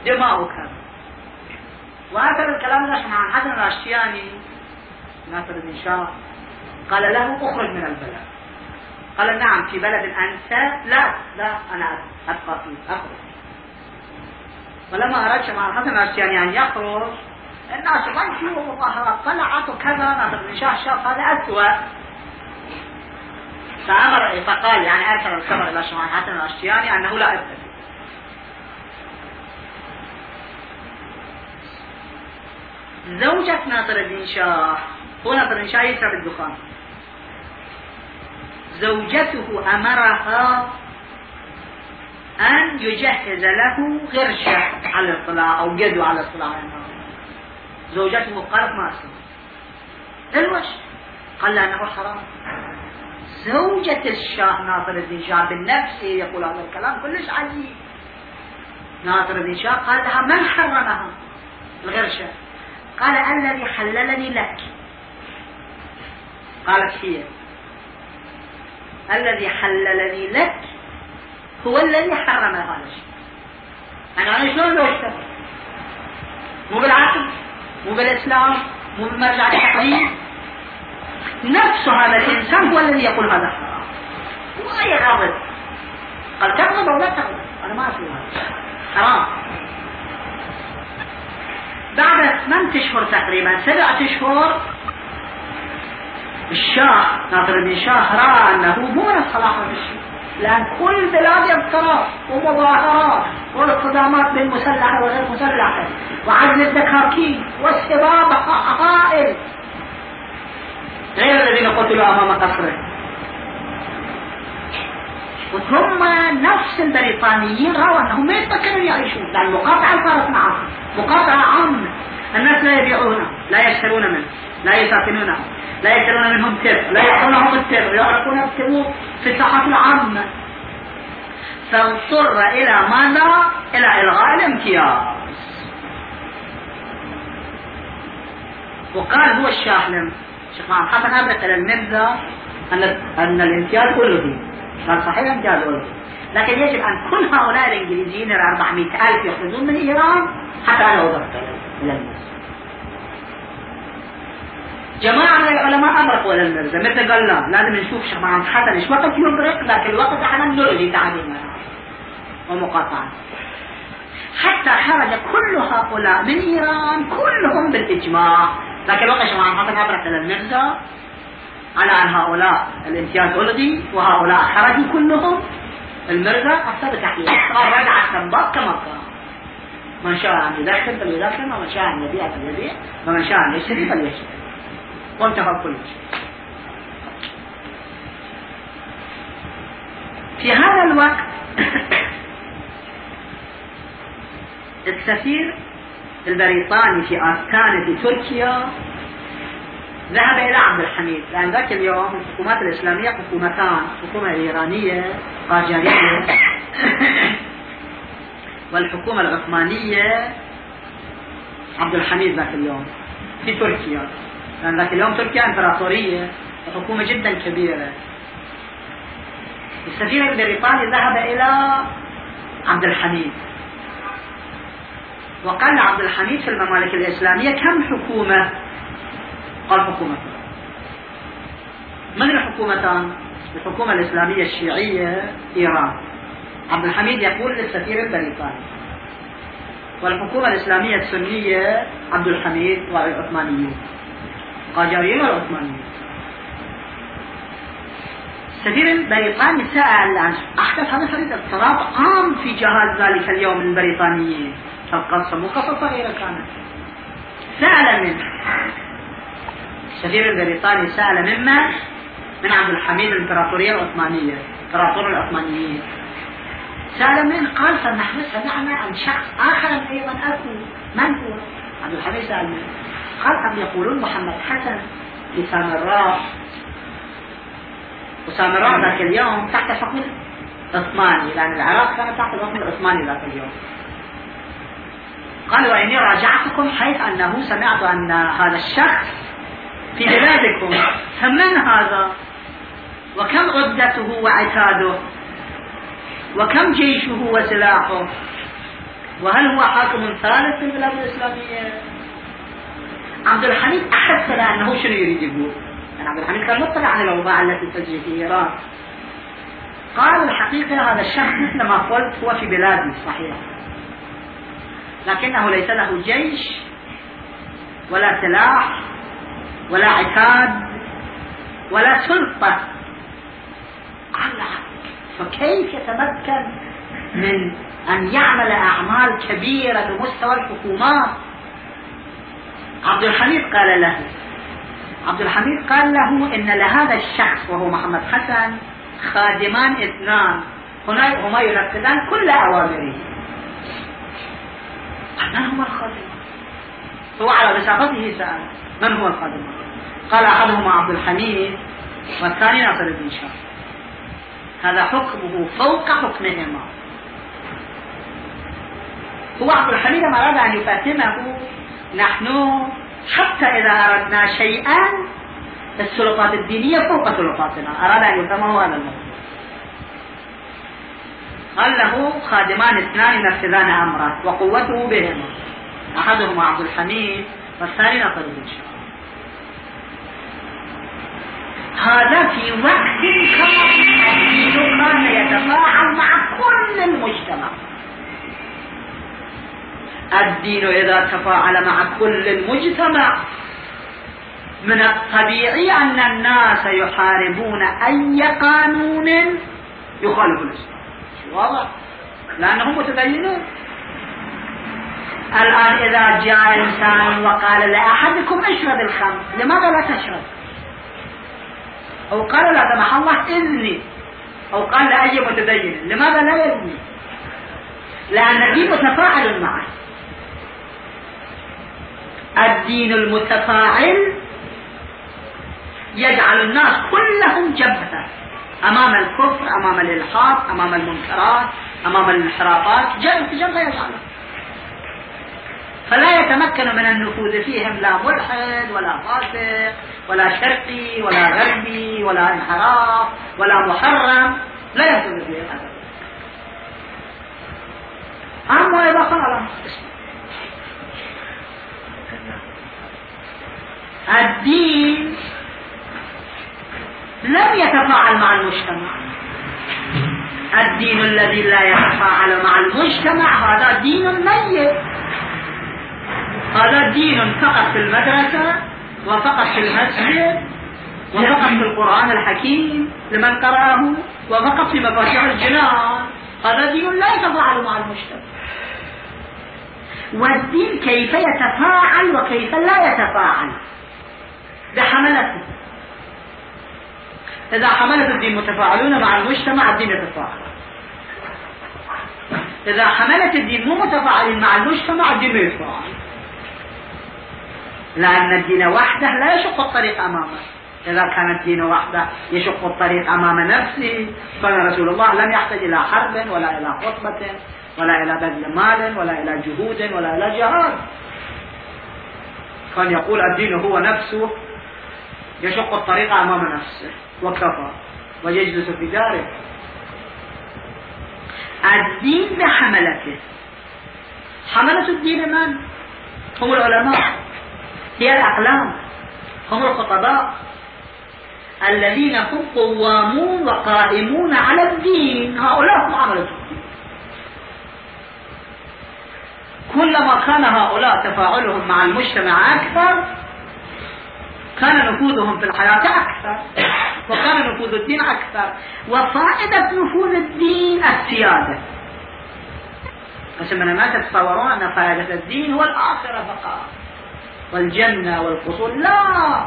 دماؤه 0.05 0.49
وآخر 2.13 2.55
الكلام 2.55 2.85
ده 2.85 2.93
عن 2.93 3.31
حسن 3.33 3.51
الأشتياني 3.51 4.23
ناصر 5.31 5.49
الدين 5.49 5.83
شاه 5.83 6.07
قال 6.91 7.13
له 7.13 7.35
أخرج 7.35 7.69
من 7.69 7.85
البلد. 7.85 8.17
قال 9.17 9.39
نعم 9.39 9.67
في 9.67 9.79
بلد 9.79 10.03
أنت. 10.03 10.51
لا 10.85 11.13
لا 11.37 11.57
أنا 11.73 11.99
أبقى 12.29 12.59
فيه 12.63 12.93
أخرج. 12.93 13.19
ولما 14.93 15.25
أراد 15.25 15.55
مع 15.55 15.69
الحسن 15.69 15.89
الأشتياني 15.89 16.43
أن 16.43 16.53
يخرج 16.53 17.11
الناس 17.73 18.09
ضجوا 18.09 18.61
ومظاهرات 18.61 19.25
طلعت 19.25 19.69
وكذا 19.69 19.95
ناصر 19.95 20.37
بن 20.37 20.55
شاه 20.59 20.75
شاف 20.85 21.07
هذا 21.07 21.43
أسوأ. 21.43 21.98
فأمر 23.89 24.41
فقال 24.41 24.83
يعني 24.83 25.13
أرسل 25.13 25.33
الخبر 25.33 25.69
إلى 25.69 25.83
شمال 25.83 26.03
الحسن 26.03 26.31
الأشتياني 26.31 26.95
أنه 26.95 27.17
لا 27.17 27.33
أثبت 27.33 27.57
زوجة 33.07 33.65
ناصر 33.67 33.95
الدين 33.95 34.25
شاه 34.25 34.77
هو 35.25 35.33
ناصر 35.33 35.51
الدين 35.51 35.67
شاه 35.67 35.81
يشرب 35.81 36.11
الدخان 36.13 36.57
زوجته 38.79 39.75
أمرها 39.75 40.69
أن 42.39 42.79
يجهز 42.79 43.43
له 43.43 44.01
غرشة 44.13 44.87
على 44.95 45.11
الطلاع 45.11 45.59
أو 45.59 45.77
يد 45.77 45.99
على 45.99 46.19
الطلاع 46.19 46.61
زوجته 47.93 48.41
قالت 48.41 48.71
ما 48.71 48.89
أسلم 48.89 50.63
قال 51.41 51.57
أنه 51.57 51.85
حرام. 51.85 52.17
زوجة 53.45 54.09
الشاه 54.09 54.61
ناصر 54.61 54.91
الدين 54.91 55.23
شاه 55.27 55.45
بالنفس 55.49 56.03
يقول 56.03 56.43
هذا 56.43 56.65
الكلام 56.69 57.01
كلش 57.01 57.29
عجيب 57.29 57.75
ناصر 59.05 59.35
الدين 59.35 59.63
شاه 59.63 59.75
قال 59.75 59.97
لها 59.97 60.21
من 60.21 60.49
حرمها؟ 60.49 61.07
الغرشة. 61.83 62.27
قال 62.99 63.15
الذي 63.15 63.65
حللني 63.65 64.29
لك. 64.29 64.57
قالت 66.67 67.05
هي. 67.05 67.23
الذي 69.11 69.49
حللني 69.49 70.27
لك 70.27 70.59
هو 71.67 71.77
الذي 71.77 72.15
حرم 72.15 72.55
هذا 72.55 72.81
الشيء 72.85 73.03
أنا 74.17 74.37
أنا 74.37 74.53
شلون 74.53 74.75
لو 74.75 74.85
مو 76.71 76.79
بالعقل؟ 76.79 77.29
مو 77.85 77.93
بالإسلام؟ 77.93 78.55
مو 78.99 79.09
بمرجع 79.09 79.47
التقليد 79.53 80.09
نفس 81.43 81.87
هذا 81.87 82.17
الإنسان 82.17 82.73
هو 82.73 82.79
الذي 82.79 83.03
يقول 83.03 83.31
هذا. 83.31 83.47
حرام 83.47 83.83
ويغضب 84.57 85.33
قال 86.41 86.57
تغضب 86.57 86.89
أو 86.89 86.97
لا 86.97 87.09
تغضب؟ 87.09 87.39
أنا 87.65 87.73
ما 87.73 87.89
أسوي 87.89 88.07
هذا 88.07 88.43
حرام. 88.95 89.25
بعد 91.97 92.39
ثمان 92.39 92.67
أشهر 92.67 93.03
تقريبا 93.03 93.59
سبعة 93.65 94.05
أشهر 94.05 94.61
الشاه 96.51 97.05
ناصر 97.31 97.53
الدين 97.53 97.85
شاه 97.85 98.15
رأى 98.15 98.55
أنه 98.55 98.79
مو 98.79 99.03
من 99.03 99.17
الصلاح 99.17 99.59
والشيء 99.59 99.99
لأن 100.41 100.65
كل 100.79 101.11
بلاد 101.11 101.49
اضطراب 101.49 102.05
ومظاهرات 102.29 103.25
واصطدامات 103.55 104.31
بين 104.31 104.47
مسلحة 104.47 105.03
وغير 105.03 105.31
مسلحة. 105.31 105.85
وعزل 106.27 106.61
الدكاكين 106.61 107.45
والسباب 107.61 108.31
هائل 108.79 109.35
غير 111.17 111.43
الذين 111.43 111.67
قتلوا 111.67 112.09
أمام 112.09 112.31
قصره 112.31 112.73
وثم 115.53 116.03
نفس 116.41 116.79
البريطانيين 116.79 117.75
رأوا 117.75 117.99
أنهم 118.01 118.25
ما 118.25 118.33
يتمكنون 118.33 118.83
يعيشون 118.83 119.31
لأن 119.33 119.45
المقاطعة 119.45 120.07
صارت 120.07 120.29
معهم. 120.29 120.67
مقاطعة 120.97 121.45
عامة. 121.45 121.89
الناس 122.35 122.63
لا 122.63 122.81
يبيعونه 122.81 123.29
لا 123.49 123.69
يشترون 123.69 124.11
منه 124.11 124.25
لا 124.63 124.77
يساكنونه 124.77 125.37
لا 125.83 125.95
يشترون 125.95 126.29
منهم 126.33 126.55
تر 126.63 126.91
لا 126.91 127.03
يعطونهم 127.03 127.53
التر 127.53 127.95
يعرفون 127.95 128.39
التمور 128.39 128.93
في 129.23 129.31
الساحات 129.31 129.67
العامة. 129.67 130.25
فاضطر 131.71 132.39
إلى 132.53 132.79
ماذا؟ 132.89 133.45
إلى 133.75 134.01
إلغاء 134.01 134.35
الامتياز. 134.35 135.19
وقال 138.95 139.31
هو 139.31 139.47
الشاحلم 139.47 140.11
محمد 140.69 140.87
حسن 140.87 141.45
إلى 141.45 141.55
المرزا 141.55 142.19
أن 142.73 142.83
أن 143.17 143.41
الامتياز 143.41 143.97
ألغي 143.97 144.39
قال 144.87 145.01
صحيح 145.01 145.17
الامتياز 145.17 145.61
ألغي 145.63 145.99
لكن 146.35 146.59
يجب 146.59 146.79
أن 146.83 147.09
كل 147.09 147.35
هؤلاء 147.35 147.67
الإنجليزيين 147.67 148.31
ال 148.31 148.39
400 148.39 148.85
ألف 148.85 149.25
يخرجون 149.25 149.67
من 149.67 149.75
إيران 149.75 150.27
حتى 150.67 150.83
أنا 150.83 151.03
أضرب 151.03 151.29
إلى 151.83 151.99
جماعة 155.01 155.37
من 155.37 155.47
العلماء 155.47 156.03
أبرقوا 156.03 156.33
إلى 156.33 156.41
المرزا 156.41 156.79
مثل 156.79 157.11
قال 157.11 157.27
لا 157.27 157.47
لازم 157.51 157.75
نشوف 157.75 158.03
شيخ 158.03 158.17
محمد 158.17 158.45
حسن 158.45 158.73
إيش 158.73 158.89
وقت 158.89 159.17
يبرق 159.17 159.61
لكن 159.63 159.89
الوقت 159.89 160.21
إحنا 160.21 160.45
نلغي 160.45 160.91
تعديل 160.91 161.33
ومقاطعة. 162.49 163.11
حتى 164.43 164.69
خرج 164.69 165.09
كل 165.31 165.57
هؤلاء 165.57 166.23
من 166.23 166.39
إيران 166.39 167.03
كلهم 167.03 167.71
بالإجماع. 167.71 168.49
لكن 168.89 169.27
شيخ 169.27 169.39
محمد 169.39 169.65
حسن 169.65 169.77
أبرق 169.77 170.01
إلى 170.07 170.17
المرزا 170.17 170.77
على 171.77 171.91
أن 171.91 172.15
هؤلاء 172.15 172.67
الامتياز 172.87 173.37
ألغي 173.37 173.83
وهؤلاء 173.93 174.41
خرجوا 174.41 174.93
كلهم 174.93 175.39
المرزا 176.09 176.53
أفتى 176.53 176.97
بتحقيق 176.97 177.29
قال 177.53 177.67
رجع 177.67 178.05
السنباط 178.05 178.55
كما 178.55 178.71
كان 178.71 178.99
من 180.03 180.17
شاء 180.17 180.47
أن 180.47 180.53
يدخل 180.59 180.99
فليدخل 180.99 181.43
ومن 181.43 181.69
شاء 181.73 181.83
أن 181.83 182.03
يبيع 182.03 182.29
فليبيع 182.29 182.71
ومن 183.07 183.23
شاء 183.23 183.37
أن 183.37 183.55
يشتري 183.55 183.89
فليشتري. 183.89 184.27
وانتهى 185.19 185.63
كل 185.63 185.73
شيء. 185.73 186.19
في 190.41 190.53
هذا 190.53 190.83
الوقت 190.83 191.17
السفير 194.87 195.68
البريطاني 196.27 197.03
في 197.03 197.21
أركان 197.21 197.85
في 197.85 198.03
تركيا. 198.03 198.65
ذهب 200.11 200.37
إلى 200.37 200.55
عبد 200.55 200.79
الحميد 200.79 201.23
لأن 201.31 201.51
ذاك 201.51 201.71
اليوم 201.71 202.15
الحكومات 202.15 202.61
الإسلامية 202.61 203.09
حكومتان 203.09 203.77
الحكومة 204.03 204.31
الإيرانية 204.31 205.13
قاجارية 205.49 206.25
والحكومة 208.73 209.21
العثمانية 209.21 210.33
عبد 211.79 211.95
الحميد 211.95 212.35
ذاك 212.35 212.53
اليوم 212.53 212.85
في 213.45 213.55
تركيا. 213.55 214.07
لأن 214.63 214.77
ذاك 214.77 214.93
اليوم 214.93 215.13
تركيا 215.13 215.45
إمبراطورية 215.45 216.31
وحكومة 216.67 217.03
جدا 217.03 217.33
كبيرة. 217.33 217.91
السفير 219.87 220.31
البريطاني 220.31 220.91
ذهب 220.91 221.17
إلى 221.17 221.77
عبد 222.67 222.83
الحميد. 222.83 223.31
وقال 225.45 225.79
عبد 225.79 226.01
الحميد 226.01 226.41
في 226.41 226.49
الممالك 226.49 226.93
الإسلامية 226.93 227.51
كم 227.51 227.83
حكومة؟ 227.83 228.49
قال 229.69 229.81
حكومتان 229.81 230.39
من 232.17 232.29
الحكومتان؟ 232.31 233.11
الحكومة 233.55 233.93
الإسلامية 233.93 234.43
الشيعية 234.43 235.31
إيران. 235.57 235.93
عبد 236.71 236.85
الحميد 236.85 237.21
يقول 237.21 237.51
للسفير 237.57 238.03
البريطاني. 238.03 238.61
والحكومة 240.03 240.47
الإسلامية 240.47 240.95
السنية 240.95 241.87
عبد 242.11 242.27
الحميد 242.27 242.79
والعثمانيين 242.91 243.75
قاجاريين 244.75 245.21
والعثمانيين 245.21 245.81
السفير 248.59 248.91
البريطاني 248.91 249.63
سأل 249.63 250.17
عن 250.17 250.33
أحدث 250.59 250.93
هذا 250.93 251.07
فريد 251.07 251.31
اضطراب 251.31 251.77
عام 251.97 252.35
في 252.43 252.53
جهاز 252.53 253.01
ذلك 253.01 253.29
اليوم 253.29 253.61
البريطانيين 253.61 254.53
مو 255.37 255.47
قصة 255.47 255.79
صغيرة 255.79 256.11
كانت 256.11 256.45
سأل 257.59 258.03
منه 258.03 258.23
السفير 259.91 260.31
البريطاني 260.31 260.87
سأل 260.87 261.21
مما 261.21 261.69
من 262.43 262.51
عبد 262.51 262.69
الحميد 262.69 263.11
الإمبراطورية 263.11 263.71
العثمانية 263.71 264.37
إمبراطور 264.67 265.07
العثمانيين 265.09 265.81
سأل 266.99 267.25
من 267.25 267.47
قال 267.47 267.77
فنحن 267.77 268.21
سمعنا 268.21 268.73
عن 268.75 268.95
شخص 268.95 269.27
آخر 269.39 269.91
أيضا 269.91 270.11
أكو 270.11 270.49
من 270.95 271.15
هو؟ 271.15 271.39
عبد 271.83 271.93
الحميد 271.93 272.23
سأل 272.23 272.47
منه 272.47 272.67
قال 273.23 273.35
أم 273.51 273.59
يقولون 273.59 274.01
محمد 274.01 274.33
حسن 274.49 274.79
في 275.35 275.45
سامراء 275.51 276.19
وسامراء 278.27 278.81
ذاك 278.81 279.01
اليوم 279.01 279.47
تحت 279.53 279.69
الحكم 279.69 280.01
العثماني 280.73 281.33
لأن 281.33 281.53
العراق 281.53 281.97
كانت 281.97 282.17
تحت 282.17 282.33
الحكم 282.33 282.55
العثماني 282.55 283.05
ذاك 283.05 283.23
اليوم. 283.23 283.49
قال 285.51 285.67
وإني 285.67 285.97
راجعتكم 285.97 286.69
حيث 286.69 287.01
أنه 287.01 287.41
سمعت 287.41 287.83
أن 287.83 288.11
هذا 288.11 288.55
الشخص 288.55 289.07
في 289.97 290.05
بلادكم. 290.05 290.75
فمن 291.21 291.57
هذا؟ 291.57 292.11
وكم 293.17 293.49
عدته 293.49 294.21
وعتاده؟ 294.23 294.95
وكم 296.37 296.71
جيشه 296.71 297.21
وسلاحه؟ 297.31 298.07
وهل 299.21 299.47
هو 299.55 299.61
حاكم 299.61 299.99
ثالث 300.21 300.59
في 300.59 300.65
البلاد 300.65 300.91
الإسلامية؟ 300.93 301.81
عبد 303.25 303.43
الحميد 303.43 303.81
أحس 303.93 304.29
أنه 304.31 304.83
شنو 304.83 304.93
يريد 304.93 305.23
يقول؟ 305.23 305.51
يعني 305.97 306.09
عبد 306.09 306.19
الحميد 306.19 306.47
كان 306.47 306.61
مطلع 306.61 306.87
على 306.87 307.03
الأوضاع 307.03 307.41
التي 307.41 307.65
تجري 307.65 308.01
في 308.01 308.21
إيران. 308.21 308.49
قال 309.97 310.29
الحقيقة 310.29 310.91
هذا 310.91 311.01
الشخص 311.01 311.33
مثل 311.33 311.63
ما 311.67 311.77
قلت 311.77 312.23
هو 312.23 312.39
في 312.39 312.45
بلادي 312.45 312.93
صحيح 313.05 313.35
لكنه 315.09 315.49
ليس 315.49 315.69
له 315.69 316.01
جيش 316.01 316.49
ولا 317.91 318.21
سلاح 318.21 318.79
ولا 319.69 319.87
عتاد 319.87 320.69
ولا 321.71 322.07
سلطة. 322.07 322.59
قال 324.13 324.41
فكيف 325.19 325.73
يتمكن 325.73 326.45
من 327.15 327.55
أن 327.89 328.07
يعمل 328.07 328.51
أعمال 328.51 329.27
كبيرة 329.27 329.81
بمستوى 329.81 330.33
الحكومات؟ 330.33 331.09
عبد 332.85 333.03
الحميد 333.03 333.41
قال 333.41 333.81
له 333.81 333.97
عبد 335.07 335.21
الحميد 335.21 335.69
قال 335.69 335.93
له 335.93 336.35
إن 336.35 336.45
لهذا 336.45 336.93
الشخص 336.93 337.49
وهو 337.49 337.69
محمد 337.69 338.01
حسن 338.11 338.57
خادمان 339.13 339.71
اثنان 339.83 340.41
هما 341.23 341.41
ينفذان 341.41 342.09
كل 342.09 342.29
أوامره. 342.29 343.08
من 345.27 345.45
هما 345.45 345.63
الخادمان 345.63 346.09
هو 347.21 347.29
على 347.29 347.59
بساطته 347.59 348.17
سأل 348.17 348.39
من 348.81 348.97
هو 348.97 349.07
الخادمان 349.07 349.53
قال 350.11 350.25
أحدهما 350.25 350.71
عبد 350.71 350.89
الحميد 350.89 351.57
والثاني 352.23 352.61
ناصر 352.61 352.83
الدين 352.83 353.09
شاه. 353.09 353.29
هذا 354.63 354.83
حكمه 354.83 355.45
فوق 355.57 355.89
حكمهما 355.89 356.59
هو 359.41 359.51
عبد 359.51 359.73
الحميد 359.73 360.03
لما 360.03 360.23
أراد 360.23 360.37
أن 360.37 360.57
يفهمه 360.57 361.37
نحن 361.95 362.27
حتى 363.15 363.45
إذا 363.45 363.71
أردنا 363.71 364.25
شيئا 364.25 364.77
السلطات 365.79 366.33
الدينية 366.33 366.79
فوق 366.79 367.17
سلطاتنا. 367.17 367.85
أراد 367.85 368.03
أن 368.03 368.25
يفهمه 368.25 368.65
هذا 368.65 368.75
الموضوع. 368.75 368.98
قال 371.59 371.71
له 371.71 372.19
خادمان 372.29 372.77
اثنان 372.77 373.15
ينفذان 373.15 373.69
أمره 373.69 374.25
وقوته 374.25 374.87
بهما 374.87 375.25
أحدهما 375.97 376.43
عبد 376.43 376.61
الحميد 376.61 377.25
والثاني 377.61 378.07
الدين 378.07 378.47
شاه 378.47 378.69
هذا 381.79 382.27
في 382.27 382.51
وقت 382.51 383.01
كان 384.77 385.05
يتفاعل 385.05 385.95
مع 385.95 386.37
كل 386.37 386.79
المجتمع. 386.83 387.49
الدين 390.21 390.67
إذا 390.67 391.09
تفاعل 391.11 391.65
مع 391.65 391.97
كل 391.99 392.27
المجتمع 392.27 393.17
من 394.65 394.81
الطبيعي 394.81 395.71
أن 395.71 395.99
الناس 395.99 396.65
يحاربون 396.65 397.61
أي 397.63 398.21
قانون 398.41 399.07
يخالف 400.01 400.41
الإسلام. 400.41 400.78
واضح؟ 401.33 401.67
لأنهم 402.39 402.77
متدينون. 402.77 403.41
الآن 405.41 405.75
إذا 405.77 406.25
جاء 406.25 406.59
إنسان 406.59 407.25
وقال 407.25 407.71
لأحدكم 407.71 408.39
اشرب 408.39 408.79
الخمر 408.79 409.21
لماذا 409.39 409.71
لا 409.71 409.81
تشرب؟ 409.81 410.21
أو 412.11 412.27
قال 412.27 412.53
لا 412.53 412.63
سمح 412.75 412.95
الله 412.95 413.21
إذني. 413.27 413.81
أو 414.53 414.63
قال 414.63 414.89
لأي 414.89 415.19
متدين 415.19 415.87
لماذا 415.87 416.21
لا 416.21 416.45
يزني 416.45 416.75
لأن 418.11 418.41
الدين 418.41 418.71
متفاعل 418.71 419.41
معه. 419.41 419.65
الدين 422.37 422.93
المتفاعل 422.93 424.13
يجعل 425.95 426.41
الناس 426.41 426.75
كلهم 426.91 427.53
جبهة. 427.53 428.05
أمام 428.63 428.95
الكفر 428.95 429.47
أمام 429.61 429.79
الإلحاد 429.79 430.37
أمام 430.49 430.73
المنكرات 430.73 431.47
أمام 431.85 432.09
الانحرافات 432.09 432.97
جبهة 432.99 433.33
جبهة 433.33 433.59
يجعلهم 433.61 433.99
فلا 435.89 436.19
يتمكن 436.19 436.75
من 436.75 436.85
النفوذ 436.85 437.43
فيهم 437.43 437.77
لا 437.77 437.97
ملحد 437.97 438.71
ولا 438.71 438.97
فاسق 439.01 439.73
ولا 440.09 440.39
شرقي 440.39 441.01
ولا 441.01 441.27
غربي 441.27 442.03
ولا 442.03 442.33
انحراف 442.33 443.07
ولا 443.37 443.67
محرم 443.67 444.37
لا 444.75 444.85
ينفذ 444.85 445.25
فيهم 445.25 445.45
هذا 445.51 445.69
أما 448.49 448.91
إذا 448.91 448.99
قال 448.99 449.47
الدين 454.19 455.15
لم 457.23 457.55
يتفاعل 457.55 458.17
مع 458.17 458.35
المجتمع. 458.35 458.89
الدين 460.61 460.99
الذي 460.99 461.41
لا 461.41 461.61
يتفاعل 461.61 462.43
مع 462.43 462.59
المجتمع 462.59 463.55
هذا 463.55 463.79
دين 463.79 464.25
ميت. 464.25 464.77
هذا 466.55 466.89
دين 466.89 467.33
فقط 467.41 467.71
في 467.71 467.77
المدرسة 467.77 468.55
وفقط 469.07 469.47
في 469.47 469.59
المسجد 469.59 470.49
وفقط 471.13 471.47
في 471.47 471.53
القرآن 471.53 472.11
الحكيم 472.11 472.91
لمن 473.11 473.39
قرأه 473.39 473.93
وفقط 474.29 474.71
في 474.71 474.79
مفاتيح 474.79 475.23
الجنان. 475.23 476.05
هذا 476.45 476.71
دين 476.71 476.99
لا 476.99 477.07
يتفاعل 477.15 477.63
مع 477.63 477.77
المجتمع. 477.77 478.29
والدين 480.13 480.79
كيف 480.79 481.13
يتفاعل 481.13 482.15
وكيف 482.15 482.55
لا 482.55 482.93
يتفاعل؟ 482.93 483.51
بحملته 484.77 485.38
إذا 487.53 487.67
حملت 487.67 488.09
الدين 488.09 488.35
متفاعلون 488.35 489.01
مع 489.01 489.17
المجتمع 489.17 489.69
الدين 489.69 489.89
يتفاعل. 489.89 490.39
إذا 492.67 492.85
حملت 492.85 493.35
الدين 493.35 493.67
مو 493.67 493.75
متفاعلين 493.75 494.39
مع 494.39 494.55
المجتمع 494.55 495.11
الدين 495.11 495.35
يتفاعل. 495.35 495.93
لأن 497.97 498.33
الدين 498.33 498.67
وحده 498.67 499.09
لا 499.09 499.33
يشق 499.33 499.59
الطريق 499.59 500.03
أمامه. 500.03 500.39
إذا 500.87 501.01
كان 501.15 501.31
الدين 501.39 501.61
وحده 501.61 502.05
يشق 502.31 502.65
الطريق 502.65 503.11
أمام 503.11 503.39
نفسه 503.39 504.07
كان 504.41 504.67
رسول 504.67 504.89
الله 504.89 505.13
لم 505.13 505.31
يحتاج 505.31 505.59
إلى 505.59 505.77
حرب 505.77 506.29
ولا 506.29 506.57
إلى 506.57 506.79
خطبة 506.81 507.19
ولا 507.77 508.03
إلى 508.03 508.13
بذل 508.13 508.55
مال 508.55 508.97
ولا 508.97 509.23
إلى 509.23 509.41
جهود 509.45 509.93
ولا 509.93 510.17
إلى 510.17 510.37
جهاد. 510.37 510.73
كان 512.75 512.91
يقول 512.91 513.19
الدين 513.31 513.53
هو 513.53 513.79
نفسه 513.79 514.29
يشق 515.41 515.73
الطريق 515.73 516.13
أمام 516.13 516.53
نفسه 516.53 516.91
وكفى 517.23 517.71
ويجلس 518.23 518.69
في 518.69 518.87
داره. 518.87 519.27
الدين 521.65 522.37
بحملته. 522.39 523.19
حملة 524.53 524.87
الدين 524.89 525.29
من؟ 525.29 525.55
هم 526.41 526.53
العلماء. 526.53 527.13
هي 527.99 528.17
الأقلام. 528.17 528.75
هم 529.51 529.63
الخطباء. 529.63 530.33
الذين 531.69 532.15
هم 532.15 532.45
قوامون 532.55 533.47
وقائمون 533.47 534.33
على 534.33 534.71
الدين. 534.71 535.37
هؤلاء 535.39 535.87
هم 535.87 535.95
عملة 535.95 536.21
الدين. 536.21 536.61
كلما 539.73 540.21
كان 540.25 540.45
هؤلاء 540.45 541.03
تفاعلهم 541.03 541.67
مع 541.67 541.85
المجتمع 541.85 542.55
أكثر 542.55 543.18
كان 544.61 544.93
نفوذهم 544.93 545.39
في 545.39 545.45
الحياة 545.45 545.77
أكثر. 545.77 546.39
وكان 547.09 547.53
نفوذ 547.53 547.73
الدين 547.73 548.01
أكثر. 548.01 548.53
وفائدة 548.89 549.71
نفوذ 549.71 550.15
الدين 550.15 550.83
السيادة. 550.83 551.59
من 553.51 553.75
ما 553.75 553.87
تتصورون 553.87 554.51
أن 554.51 554.75
فائدة 554.75 555.13
الدين 555.13 555.53
هو 555.53 555.63
الآخرة 555.63 556.23
فقط. 556.27 556.65
والجنة 557.53 558.21
والقصور 558.21 558.75
لا. 558.75 559.45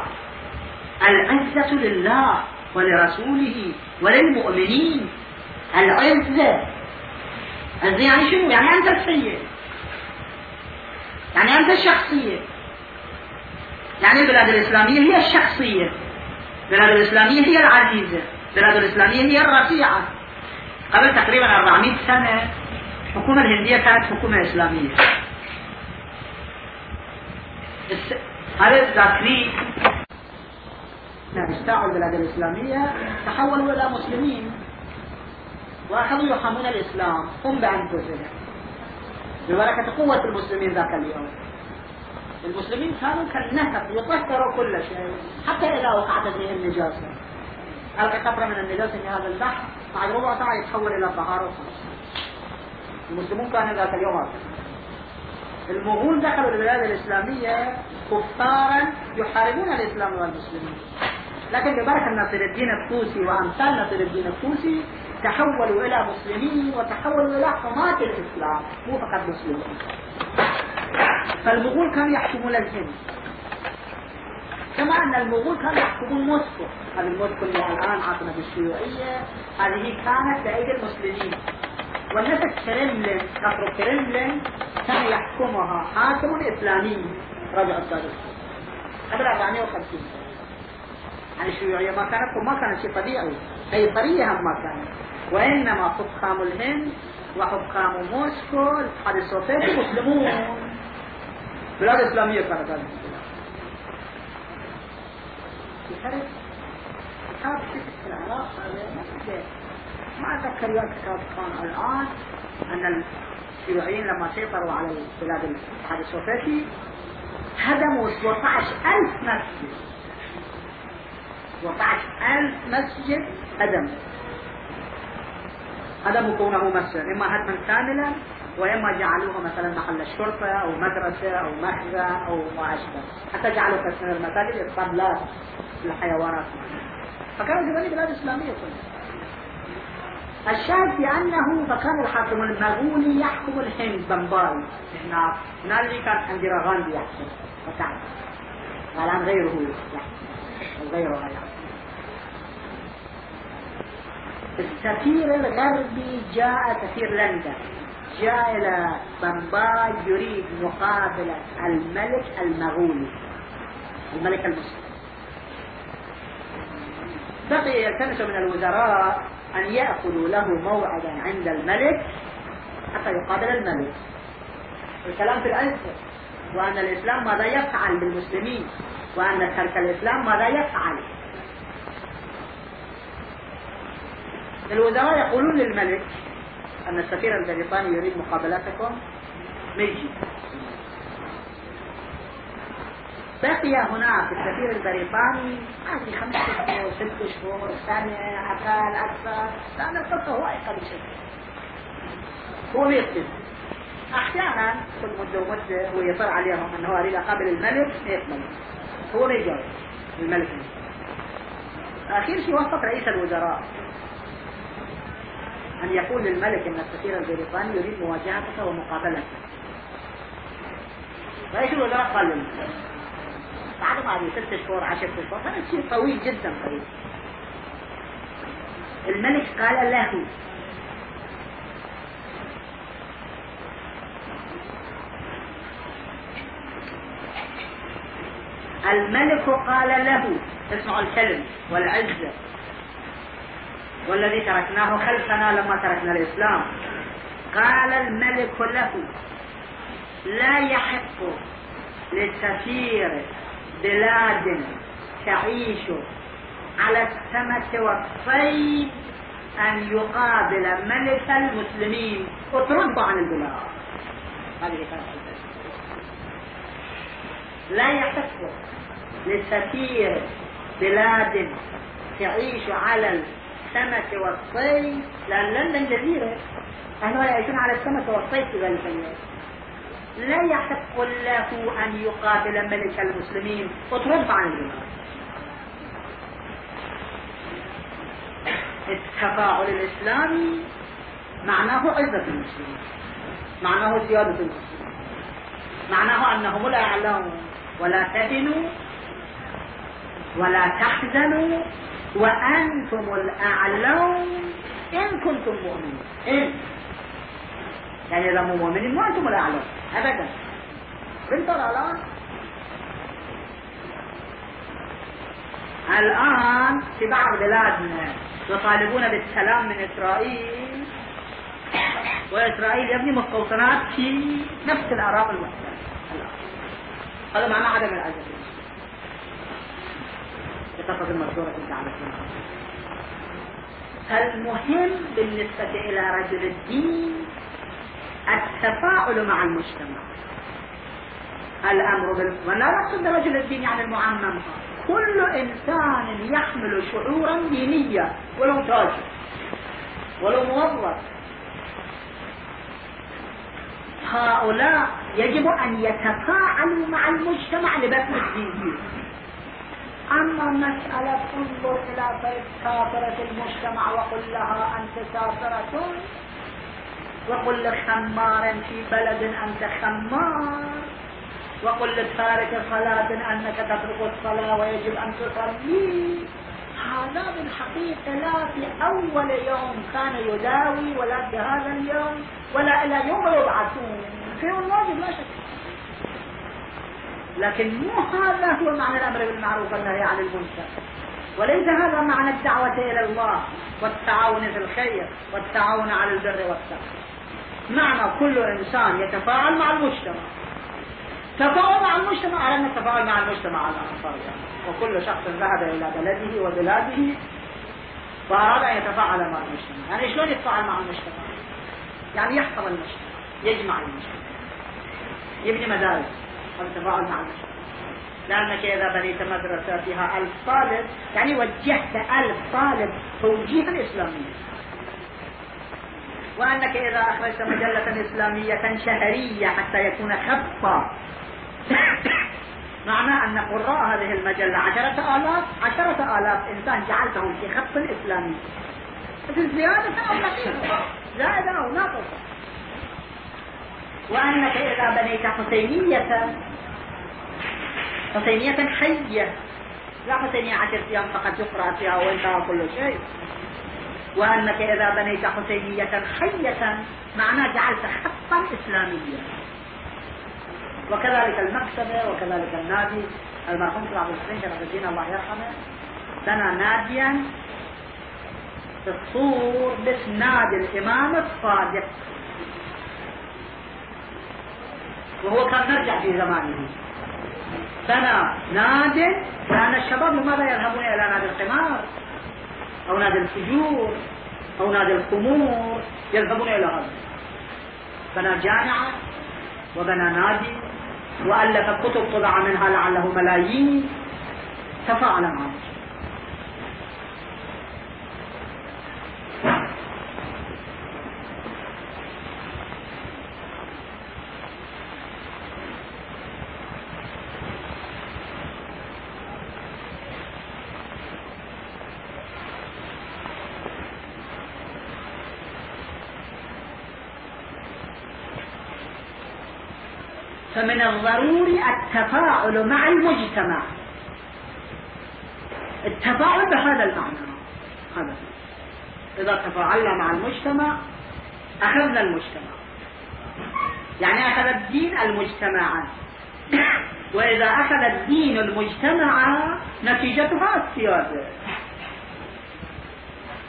العزة 1.07 1.73
لله 1.73 2.43
ولرسوله 2.75 3.71
وللمؤمنين. 4.01 5.09
العزة. 5.75 6.67
العزة 7.83 8.05
يعني 8.05 8.31
شنو؟ 8.31 8.49
يعني 8.49 8.69
أنت 8.73 8.87
السيد. 8.87 9.39
يعني 11.35 11.57
أنت 11.57 11.69
الشخصية. 11.69 12.39
يعني 14.01 14.21
البلاد 14.21 14.49
الإسلامية 14.49 14.99
هي 14.99 15.17
الشخصية. 15.17 15.91
البلاد 16.65 16.89
الإسلامية 16.89 17.41
هي 17.41 17.59
العزيزة. 17.59 18.21
البلاد 18.49 18.75
الإسلامية 18.75 19.21
هي 19.21 19.41
الرفيعة. 19.41 20.01
قبل 20.93 21.15
تقريبا 21.15 21.45
400 21.45 21.97
سنة 22.07 22.51
الحكومة 23.07 23.41
الهندية 23.41 23.77
كانت 23.77 24.05
حكومة 24.05 24.41
إسلامية. 24.41 24.95
هذا 28.59 28.89
الذاكري 28.89 29.51
استعوا 31.49 31.85
البلاد 31.85 32.13
الإسلامية. 32.13 32.91
تحولوا 33.25 33.73
إلى 33.73 33.89
مسلمين. 33.89 34.51
وأخذوا 35.89 36.35
يحمون 36.35 36.65
الإسلام. 36.65 37.29
هم 37.45 37.59
بأنفسهم. 37.59 38.27
ببركة 39.49 39.97
قوة 39.97 40.23
المسلمين 40.23 40.73
ذاك 40.73 40.89
اليوم. 40.93 41.29
المسلمين 42.45 42.91
كانوا 43.01 43.23
كالنهر 43.33 43.91
يطهروا 43.91 44.55
كل 44.55 44.83
شيء 44.83 45.13
حتى 45.47 45.65
إذا 45.65 45.89
وقعت 45.89 46.27
فيه 46.27 46.51
النجاسة. 46.51 47.07
ألقى 47.99 48.19
قطرة 48.19 48.45
من 48.45 48.59
النجاسة 48.59 49.01
في 49.01 49.07
هذا 49.07 49.27
البحر 49.27 49.63
بعد 49.95 50.11
ربع 50.11 50.39
ساعة 50.39 50.53
يتحول 50.63 50.91
إلى 50.91 51.09
طهارة 51.09 51.51
المسلمون 53.11 53.49
كانوا 53.49 53.73
ذاك 53.73 53.93
اليوم 53.93 54.29
المغول 55.69 56.21
دخلوا 56.21 56.49
البلاد 56.49 56.83
الإسلامية 56.83 57.77
كفارا 58.11 58.93
يحاربون 59.15 59.73
الإسلام 59.73 60.13
والمسلمين. 60.13 60.77
لكن 61.53 61.73
ببركة 61.75 62.09
ناصر 62.09 62.37
الدين 62.51 62.67
الطوسي 62.83 63.19
وأمثال 63.19 63.75
ناصر 63.75 63.95
الدين 63.95 64.27
الطوسي 64.27 64.83
تحولوا 65.23 65.85
إلى 65.85 66.07
مسلمين 66.11 66.73
وتحولوا 66.77 67.37
إلى 67.37 67.51
حماة 67.51 67.97
الإسلام 67.97 68.61
مو 68.87 68.97
فقط 68.97 69.29
مسلمين. 69.29 69.63
فالمغول 71.45 71.95
كانوا 71.95 72.13
يحكمون 72.13 72.55
الهند 72.55 72.91
كما 74.77 74.95
أن 75.03 75.15
المغول 75.15 75.55
كانوا 75.57 75.73
يحكمون 75.73 76.21
موسكو. 76.21 76.63
هذه 76.97 77.09
موسكو 77.09 77.45
اللي 77.45 77.57
الآن 77.57 78.01
عاصمة 78.01 78.33
الشيوعية. 78.37 79.17
هذه 79.59 80.03
كانت 80.05 80.43
بأيدي 80.43 80.71
المسلمين. 80.71 81.33
والناس 82.15 82.39
الكرملين 82.43 83.19
قصر 83.19 83.67
الكرملين 83.67 84.41
كان 84.87 85.05
يحكمها 85.05 85.83
حاكم 85.95 86.39
إسلامي 86.53 87.05
رجع 87.53 87.77
السادس 87.77 88.13
قبل 89.11 89.25
450 89.25 89.99
يعني 91.37 91.49
الشيوعية 91.49 91.91
ما 91.91 92.03
كانت 92.03 92.37
وما 92.41 92.59
كانت 92.59 92.81
شيء 92.81 92.91
طبيعي. 93.01 93.33
قيصرية 93.71 94.31
هم 94.31 94.43
ما 94.43 94.53
كانت. 94.63 94.87
وإنما 95.31 95.89
حكام 95.89 96.41
الهند 96.41 96.91
وحكام 97.37 98.05
موسكو 98.11 98.79
الاتحاد 98.79 99.15
السوفيتي 99.15 99.79
مسلمون. 99.79 100.62
بلاد 101.83 101.99
إسلامية 102.01 102.41
كانت 102.41 102.69
هذه 102.69 102.85
البلاد 105.91 106.23
كتاب 107.39 107.59
في 107.71 108.07
العراق 108.07 108.49
ما 110.19 110.39
أتذكر 110.39 110.69
يا 110.69 110.95
كتاب 110.95 111.19
كان 111.35 111.65
الآن 111.69 112.05
أن 112.73 113.03
الشيوعيين 113.61 114.07
لما 114.07 114.29
سيطروا 114.35 114.71
على 114.71 114.87
بلاد 115.21 115.43
الاتحاد 115.43 115.99
السوفيتي 115.99 116.65
هدموا 117.59 118.09
17000 118.09 119.23
مسجد 119.23 119.73
17000 121.61 122.53
مسجد 122.67 123.25
هدموا 123.59 123.97
هدموا 126.05 126.37
كونه 126.37 126.69
مسجد. 126.69 127.05
إما 127.15 127.25
هدما 127.35 127.55
كاملا 127.67 128.11
وإما 128.57 128.91
جعلوه 128.91 129.41
مثلا 129.41 129.75
محل 129.77 130.01
الشرطة 130.01 130.45
أو 130.45 130.71
مدرسة 130.71 131.31
أو 131.31 131.51
مخزن 131.51 132.25
أو 132.27 132.35
ما 132.35 132.73
أشبه 132.73 133.01
حتى 133.33 133.51
جعلوا 133.51 133.77
كثير 133.77 134.07
من 134.07 134.15
المساجد 134.15 134.67
اسطبلات 134.67 135.19
للحيوانات. 135.85 136.45
فكانت 137.39 137.77
هذه 137.77 137.89
بلاد 137.89 138.09
إسلامية. 138.09 138.51
كلها 138.51 138.93
الشاهد 140.51 141.03
أنه 141.03 141.65
فكان 141.65 142.01
الحاكم 142.01 142.41
المغولي 142.41 143.19
يحكم 143.19 143.59
الهند 143.59 144.01
بمباي. 144.09 144.63
هنا 145.05 145.37
هنالك 145.65 146.03
كان 146.05 146.17
انديرا 146.17 146.63
غاندي 146.67 146.95
يحكم. 146.95 147.25
وتعب 147.67 147.97
الآن 148.95 149.23
غيره 149.23 149.51
يحكم. 149.93 150.89
غيره 150.91 151.15
يحكم. 151.15 151.53
السفير 154.59 155.35
الغربي 155.35 156.21
جاء 156.33 156.73
سفير 156.81 157.11
لندن. 157.11 157.53
جاء 158.21 158.57
إلى 158.57 158.95
بمباي 159.21 159.93
يريد 160.05 160.45
مقابلة 160.61 161.35
الملك 161.65 162.25
المغولي. 162.41 163.07
الملك 164.15 164.45
المسلم 164.45 164.83
بقي 167.49 167.83
يلتمس 167.83 168.21
من 168.21 168.35
الوزراء 168.35 169.23
أن 169.55 169.65
يأخذوا 169.65 170.27
له 170.27 170.45
موعدا 170.47 171.09
عند 171.09 171.47
الملك 171.47 172.05
حتى 172.93 173.09
يقابل 173.09 173.49
الملك. 173.49 173.93
الكلام 175.05 175.41
في 175.41 175.47
العز 175.47 175.73
وأن 176.55 176.77
الإسلام 176.77 177.23
ماذا 177.25 177.45
يفعل 177.45 177.99
بالمسلمين 177.99 178.67
وأن 179.17 179.55
ترك 179.57 179.77
الإسلام 179.77 180.25
ماذا 180.25 180.47
يفعل؟ 180.47 180.99
الوزراء 184.71 185.17
يقولون 185.17 185.57
للملك 185.57 186.01
أن 186.87 186.99
السفير 186.99 187.37
البريطاني 187.37 187.97
يريد 187.97 188.17
مقابلتكم. 188.17 188.95
ما 189.77 189.83
يجي 189.83 190.09
بقي 193.43 193.75
هناك 193.75 194.31
السفير 194.31 194.71
البريطاني 194.71 195.57
هذه 195.89 196.19
خمس 196.19 196.35
شهور 196.35 196.91
ست 196.91 197.41
شهور 197.41 197.69
سنة 197.87 198.17
أقل 198.51 198.95
أكثر. 198.95 199.49
لأن 199.77 199.97
القصة 199.97 200.31
هو 200.31 200.45
أقل 200.45 200.79
شيء 200.79 201.01
هو 202.75 202.89
يكتب 202.89 203.25
أحيانا 204.13 204.75
كل 205.01 205.07
مدة 205.07 205.39
ومدة 205.39 205.89
هو 205.89 206.01
يصر 206.01 206.29
عليهم 206.29 206.75
أنه 206.75 206.99
أريد 206.99 207.15
أقابل 207.15 207.47
الملك 207.47 207.95
يقبل 208.05 208.43
هو 209.15 209.27
ما 209.27 209.33
يجاوب 209.33 209.59
الملك. 210.19 210.49
أخير 212.09 212.37
شيء 212.45 212.55
وصف 212.55 212.73
رئيس 212.73 213.07
الوزراء. 213.07 213.63
أن 215.83 215.93
يقول 215.93 216.23
للملك 216.23 216.67
أن 216.67 216.79
السفير 216.79 217.17
البريطاني 217.17 217.75
يريد 217.77 217.99
مواجهتك 217.99 218.59
ومقابلتك. 218.65 219.23
رئيس 221.55 221.73
الوزراء 221.73 222.13
قال 222.13 222.25
للملك 222.25 222.69
بعد 223.81 224.05
ما 224.05 224.15
هذه 224.15 224.29
ست 224.29 224.67
شهور 224.67 224.83
عشر 224.83 225.07
شهور 225.07 225.41
هذا 225.41 225.63
شيء 225.71 225.89
طويل 225.89 226.19
جدا 226.19 226.53
طويل. 226.65 226.81
الملك 229.07 229.61
قال 229.61 229.91
له 229.91 230.25
الملك 238.91 239.49
قال 239.49 239.87
له 240.05 240.39
اسمعوا 240.71 240.99
الكلم 240.99 241.43
والعزة. 241.71 242.31
والذي 244.09 244.41
تركناه 244.41 244.97
خلفنا 244.97 245.51
لما 245.51 245.75
تركنا 245.75 246.11
الإسلام. 246.11 246.61
قال 247.55 247.93
الملك 247.93 248.61
له 248.61 248.91
لا 250.25 250.59
يحق 250.59 251.19
للسفير 252.13 253.21
بلاد 253.83 254.65
تعيش 255.25 255.91
على 256.79 257.01
السمك 257.01 257.73
والصيد 257.73 258.91
أن 259.59 259.91
يقابل 259.91 260.87
ملك 260.87 261.29
المسلمين 261.29 262.27
اطرد 262.53 262.99
عن 262.99 263.17
البلاد. 263.17 263.59
هذه 264.61 264.85
لا 267.71 267.91
يحق 267.91 268.39
للسفير 269.25 270.21
بلاد 270.81 271.49
تعيش 272.19 272.69
على 272.69 273.09
السمك 273.73 274.21
والصيد. 274.21 275.03
لأن 275.29 275.53
لندن 275.53 275.85
جزيرة 275.85 276.37
أهلها 277.03 277.25
يعيشون 277.25 277.55
على 277.55 277.73
السمك 277.73 278.07
والصيد 278.07 278.45
في 278.51 278.61
ذلك 278.61 278.85
اليوم 278.85 279.15
لا 280.17 280.55
يحق 280.55 281.01
له 281.01 281.83
أن 281.85 281.95
يقابل 281.95 282.69
ملك 282.69 282.99
المسلمين 282.99 283.69
اطرد 283.91 284.29
عن 284.31 284.47
الإمام 284.47 284.93
التفاعل 288.87 289.65
الإسلامي 289.65 290.63
معناه 291.43 291.91
عزة 291.91 292.27
المسلمين. 292.27 292.77
معناه 293.63 293.97
زيادة 294.07 294.29
المسلمين. 294.29 294.93
معناه 295.91 296.35
أنهم 296.35 296.67
لا 296.67 296.79
يعلمون 296.79 297.31
ولا 297.79 298.03
تهنوا 298.03 298.69
ولا 300.37 300.67
تحزنوا 300.67 301.63
وأنتم 302.15 303.13
الأعلون 303.13 304.53
إن 304.93 305.19
كنتم 305.19 305.55
مؤمنين. 305.63 305.99
إن. 306.27 306.53
يعني 308.11 308.31
إذا 308.31 308.41
مو 308.41 308.55
مؤمنين 308.55 308.95
ما 308.95 309.07
أنتم 309.07 309.27
الأعلون 309.27 309.63
أبدا. 309.95 310.27
فهمت 311.29 311.49
الآن 311.49 311.97
الآن 315.99 316.81
في 316.99 317.05
بعض 317.07 317.37
بلادنا 317.39 318.13
يطالبون 318.49 319.07
بالسلام 319.07 319.65
من 319.69 319.75
إسرائيل. 319.79 320.83
وإسرائيل 322.31 322.89
يبني 322.89 323.11
مستوطنات 323.11 323.81
في 323.95 324.37
نفس 324.67 324.91
الأراضي 324.91 325.37
المحتلة 325.37 326.27
هذا 327.35 327.47
معنى 327.47 327.65
عدم 327.65 327.93
العزة. 327.93 328.32
بقصة 330.87 331.11
المذكورة 331.11 331.51
في 331.51 331.69
تعرفون 331.69 332.13
المهم 334.11 334.89
بالنسبة 335.15 335.71
إلى 335.71 335.99
رجل 335.99 336.45
الدين 336.45 337.25
التفاعل 338.27 339.27
مع 339.27 339.43
المجتمع. 339.43 340.03
الأمر 341.71 342.13
بال... 342.13 342.35
ولا 342.47 342.65
نقصد 342.65 343.07
رجل 343.07 343.37
الدين 343.37 343.61
يعني 343.61 343.83
المعمم. 343.83 344.39
كل 344.87 345.19
إنسان 345.19 346.33
يحمل 346.33 346.83
شعورا 346.91 347.49
دينيا 347.49 348.11
ولو 348.39 348.55
تاجر 348.67 349.03
ولو 350.21 350.43
موظف. 350.43 350.97
هؤلاء 354.11 354.87
يجب 355.15 355.47
أن 355.47 355.79
يتفاعلوا 355.79 356.87
مع 356.87 357.09
المجتمع 357.09 357.77
لبث 357.77 358.09
الدين. 358.09 358.77
أما 360.13 360.45
مسألة 360.65 361.19
انظر 361.37 361.79
إلى 361.89 362.33
كافرة 362.63 363.17
المجتمع 363.31 363.91
وقل 363.91 364.31
لها 364.31 364.77
أنت 364.79 365.07
كافرة 365.13 365.81
وقل 367.29 367.63
لخمار 367.63 368.53
في 368.53 368.83
بلد 368.91 369.23
أنت 369.23 369.71
خمار 369.81 370.65
وقل 371.63 371.89
لتارك 371.91 372.61
صلاة 372.69 373.09
أنك 373.33 373.55
تترك 373.55 374.13
الصلاة 374.13 374.59
ويجب 374.59 374.95
أن 374.95 375.13
تصلي. 375.13 376.17
هذا 376.83 377.23
بالحقيقة 377.31 378.11
لا 378.23 378.45
في 378.45 378.83
أول 378.83 379.29
يوم 379.31 379.83
كان 379.93 380.15
يداوي 380.15 380.97
ولا 380.97 381.29
في 381.29 381.37
هذا 381.37 381.71
اليوم 381.71 382.15
ولا 382.55 382.83
إلى 382.83 383.09
يوم 383.09 383.27
يبعثون. 383.27 384.01
في 384.41 384.45
واجب 384.45 384.99
لا 384.99 385.11
شك. 385.11 385.42
لكن 387.37 387.77
مو 387.77 388.01
هذا 388.01 388.57
هو 388.61 388.77
معنى 388.77 388.97
الأمر 388.97 389.25
بالمعروف 389.25 389.73
والنهي 389.73 390.03
عن 390.03 390.19
المنكر. 390.19 390.67
وليس 391.37 391.67
هذا 391.67 392.01
معنى 392.01 392.29
الدعوة 392.29 392.73
إلى 392.73 393.05
الله 393.05 393.43
والتعاون 393.81 394.51
في 394.51 394.57
الخير 394.57 395.09
والتعاون 395.33 395.91
على 395.91 396.11
البر 396.11 396.29
والتقوى. 396.29 397.03
معنى 397.69 398.19
كل 398.19 398.37
إنسان 398.37 398.99
يتفاعل 398.99 399.57
مع 399.57 399.71
المجتمع. 399.71 400.23
تفاعل 401.39 401.83
مع 401.83 401.95
المجتمع 401.95 402.43
على 402.43 402.55
أن 402.55 402.65
التفاعل 402.65 403.05
مع 403.05 403.19
المجتمع 403.19 403.65
على 403.65 403.75
الأنصار 403.75 404.15
وكل 404.69 405.05
شخص 405.05 405.27
ذهب 405.27 405.63
إلى 405.63 405.91
بلده 405.95 406.41
وبلاده 406.41 407.13
فأراد 408.29 408.63
أن 408.63 408.77
يتفاعل 408.77 409.19
مع 409.19 409.37
المجتمع. 409.37 409.89
يعني 409.91 410.13
شلون 410.13 410.27
يتفاعل 410.27 410.63
مع 410.63 410.79
المجتمع؟ 410.79 411.23
يعني 412.15 412.35
يحفظ 412.37 412.65
المجتمع 412.67 413.13
يجمع 413.43 413.79
المجتمع. 413.79 414.23
يبني 415.43 415.67
مدارس. 415.67 416.22
مع 416.59 416.65
المجتمع 416.99 417.53
لأنك 418.29 418.65
إذا 418.65 418.93
بنيت 418.93 419.21
مدرسة 419.21 419.77
فيها 419.77 420.17
ألف 420.17 420.29
طالب. 420.47 420.85
يعني 421.15 421.35
وجهت 421.35 421.95
ألف 421.95 422.37
طالب 422.53 422.93
توجيها 423.21 423.81
إسلاميا 423.85 424.33
وأنك 426.37 426.77
إذا 426.77 427.01
أخرجت 427.01 427.41
مجلة 427.41 428.01
إسلامية 428.01 428.77
شهرية 428.85 429.47
حتى 429.47 429.77
يكون 429.77 430.13
خطا. 430.13 430.91
معنى 432.87 433.23
أن 433.25 433.39
قراء 433.39 433.85
هذه 433.85 434.13
المجلة 434.13 434.57
عشرة 434.57 435.15
آلاف 435.15 435.43
عشرة 435.63 436.19
آلاف 436.19 436.49
إنسان 436.49 436.83
جعلتهم 436.87 437.35
في 437.41 437.55
خط 437.55 437.77
إسلامي 437.77 438.35
زيادة 439.37 439.95
أو 440.09 440.13
نقيصة 440.13 440.79
زائدة 441.17 441.51
أو 441.51 441.71
ناقصة 441.71 442.32
وأنك 444.09 444.57
إذا 444.57 445.01
بنيت 445.01 445.25
حسينية 445.25 446.35
حسينية 448.15 448.69
حية. 448.69 449.33
لا 450.07 450.17
حسينية 450.17 450.55
عشر 450.55 450.79
أيام 450.89 451.05
فقط 451.13 451.39
يقرأ 451.39 451.71
فيها 451.71 451.97
وانتهى 451.97 452.41
كل 452.47 452.69
شيء. 452.75 452.99
وأنك 454.17 454.61
إذا 454.61 454.89
بنيت 454.95 455.25
حسينية 455.25 456.03
حية 456.19 456.77
معناه 457.17 457.53
جعلت 457.53 457.79
خطا 458.03 458.43
إسلاميا. 458.53 459.19
وكذلك 460.91 461.39
المكتبة 461.39 462.09
وكذلك 462.11 462.53
النادي. 462.53 463.01
المرحوم 463.49 463.87
صلاح 463.89 464.03
الحسين 464.03 464.41
شرف 464.41 464.61
الدين 464.61 464.87
الله 464.87 465.09
يرحمه. 465.09 465.51
بنى 466.27 466.55
ناديا 466.63 467.23
في 468.85 468.89
الصور 468.89 469.75
باسم 469.85 470.11
نادي 470.11 470.55
الإمام 470.55 471.15
الصادق. 471.15 471.85
وهو 475.23 475.47
كان 475.47 475.75
مرجع 475.75 475.99
في 475.99 476.17
زمانه. 476.17 476.67
بنى 477.89 478.33
نادي 478.53 479.07
لأن 479.49 479.75
الشباب 479.75 480.13
لماذا 480.13 480.43
يذهبون 480.43 480.85
إلى 480.85 481.09
نادي 481.11 481.25
القمار؟ 481.25 481.79
أو 482.89 482.97
نادي 482.97 483.17
الفجور 483.17 483.93
أو 484.59 484.71
نادي 484.71 484.91
الخمور 484.91 485.81
يذهبون 486.13 486.47
إلى 486.47 486.65
هذا. 486.65 486.89
بنى 488.15 488.39
جامعة 488.39 488.87
وبنى 489.77 490.09
نادي 490.19 490.53
وألف 491.25 491.87
كتب 491.87 492.03
طبع 492.13 492.39
منها 492.39 492.69
لعله 492.69 493.13
ملايين. 493.15 493.89
تفاعل 494.87 495.23
معه 495.23 495.51
فمن 520.55 520.81
الضروري 520.93 521.59
التفاعل 521.63 522.67
مع 522.67 522.87
المجتمع. 522.87 523.61
التفاعل 525.85 526.49
بهذا 526.49 526.83
المعنى. 526.83 527.33
هذا. 527.97 528.15
إذا 529.17 529.35
تفاعلنا 529.35 529.93
مع 529.93 530.11
المجتمع 530.11 530.77
أخذنا 531.61 532.01
المجتمع. 532.01 532.53
يعني 534.01 534.27
أخذ 534.27 534.45
الدين 534.45 534.97
المجتمع. 534.97 535.87
وإذا 537.13 537.45
أخذ 537.45 537.83
الدين 537.83 538.37
المجتمع 538.37 539.37
نتيجتها 539.83 540.63
السياسة 540.63 541.25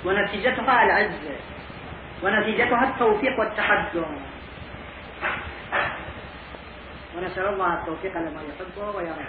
ونتيجتها 0.05 0.83
العزة. 0.85 1.37
ونتيجتها 2.23 2.85
التوفيق 2.85 3.39
والتحدث 3.39 3.97
ونسأل 7.17 7.47
الله 7.55 7.75
التوفيق 7.81 8.17
لما 8.17 8.41
يحبه 8.43 8.97
ويرضى 8.97 9.25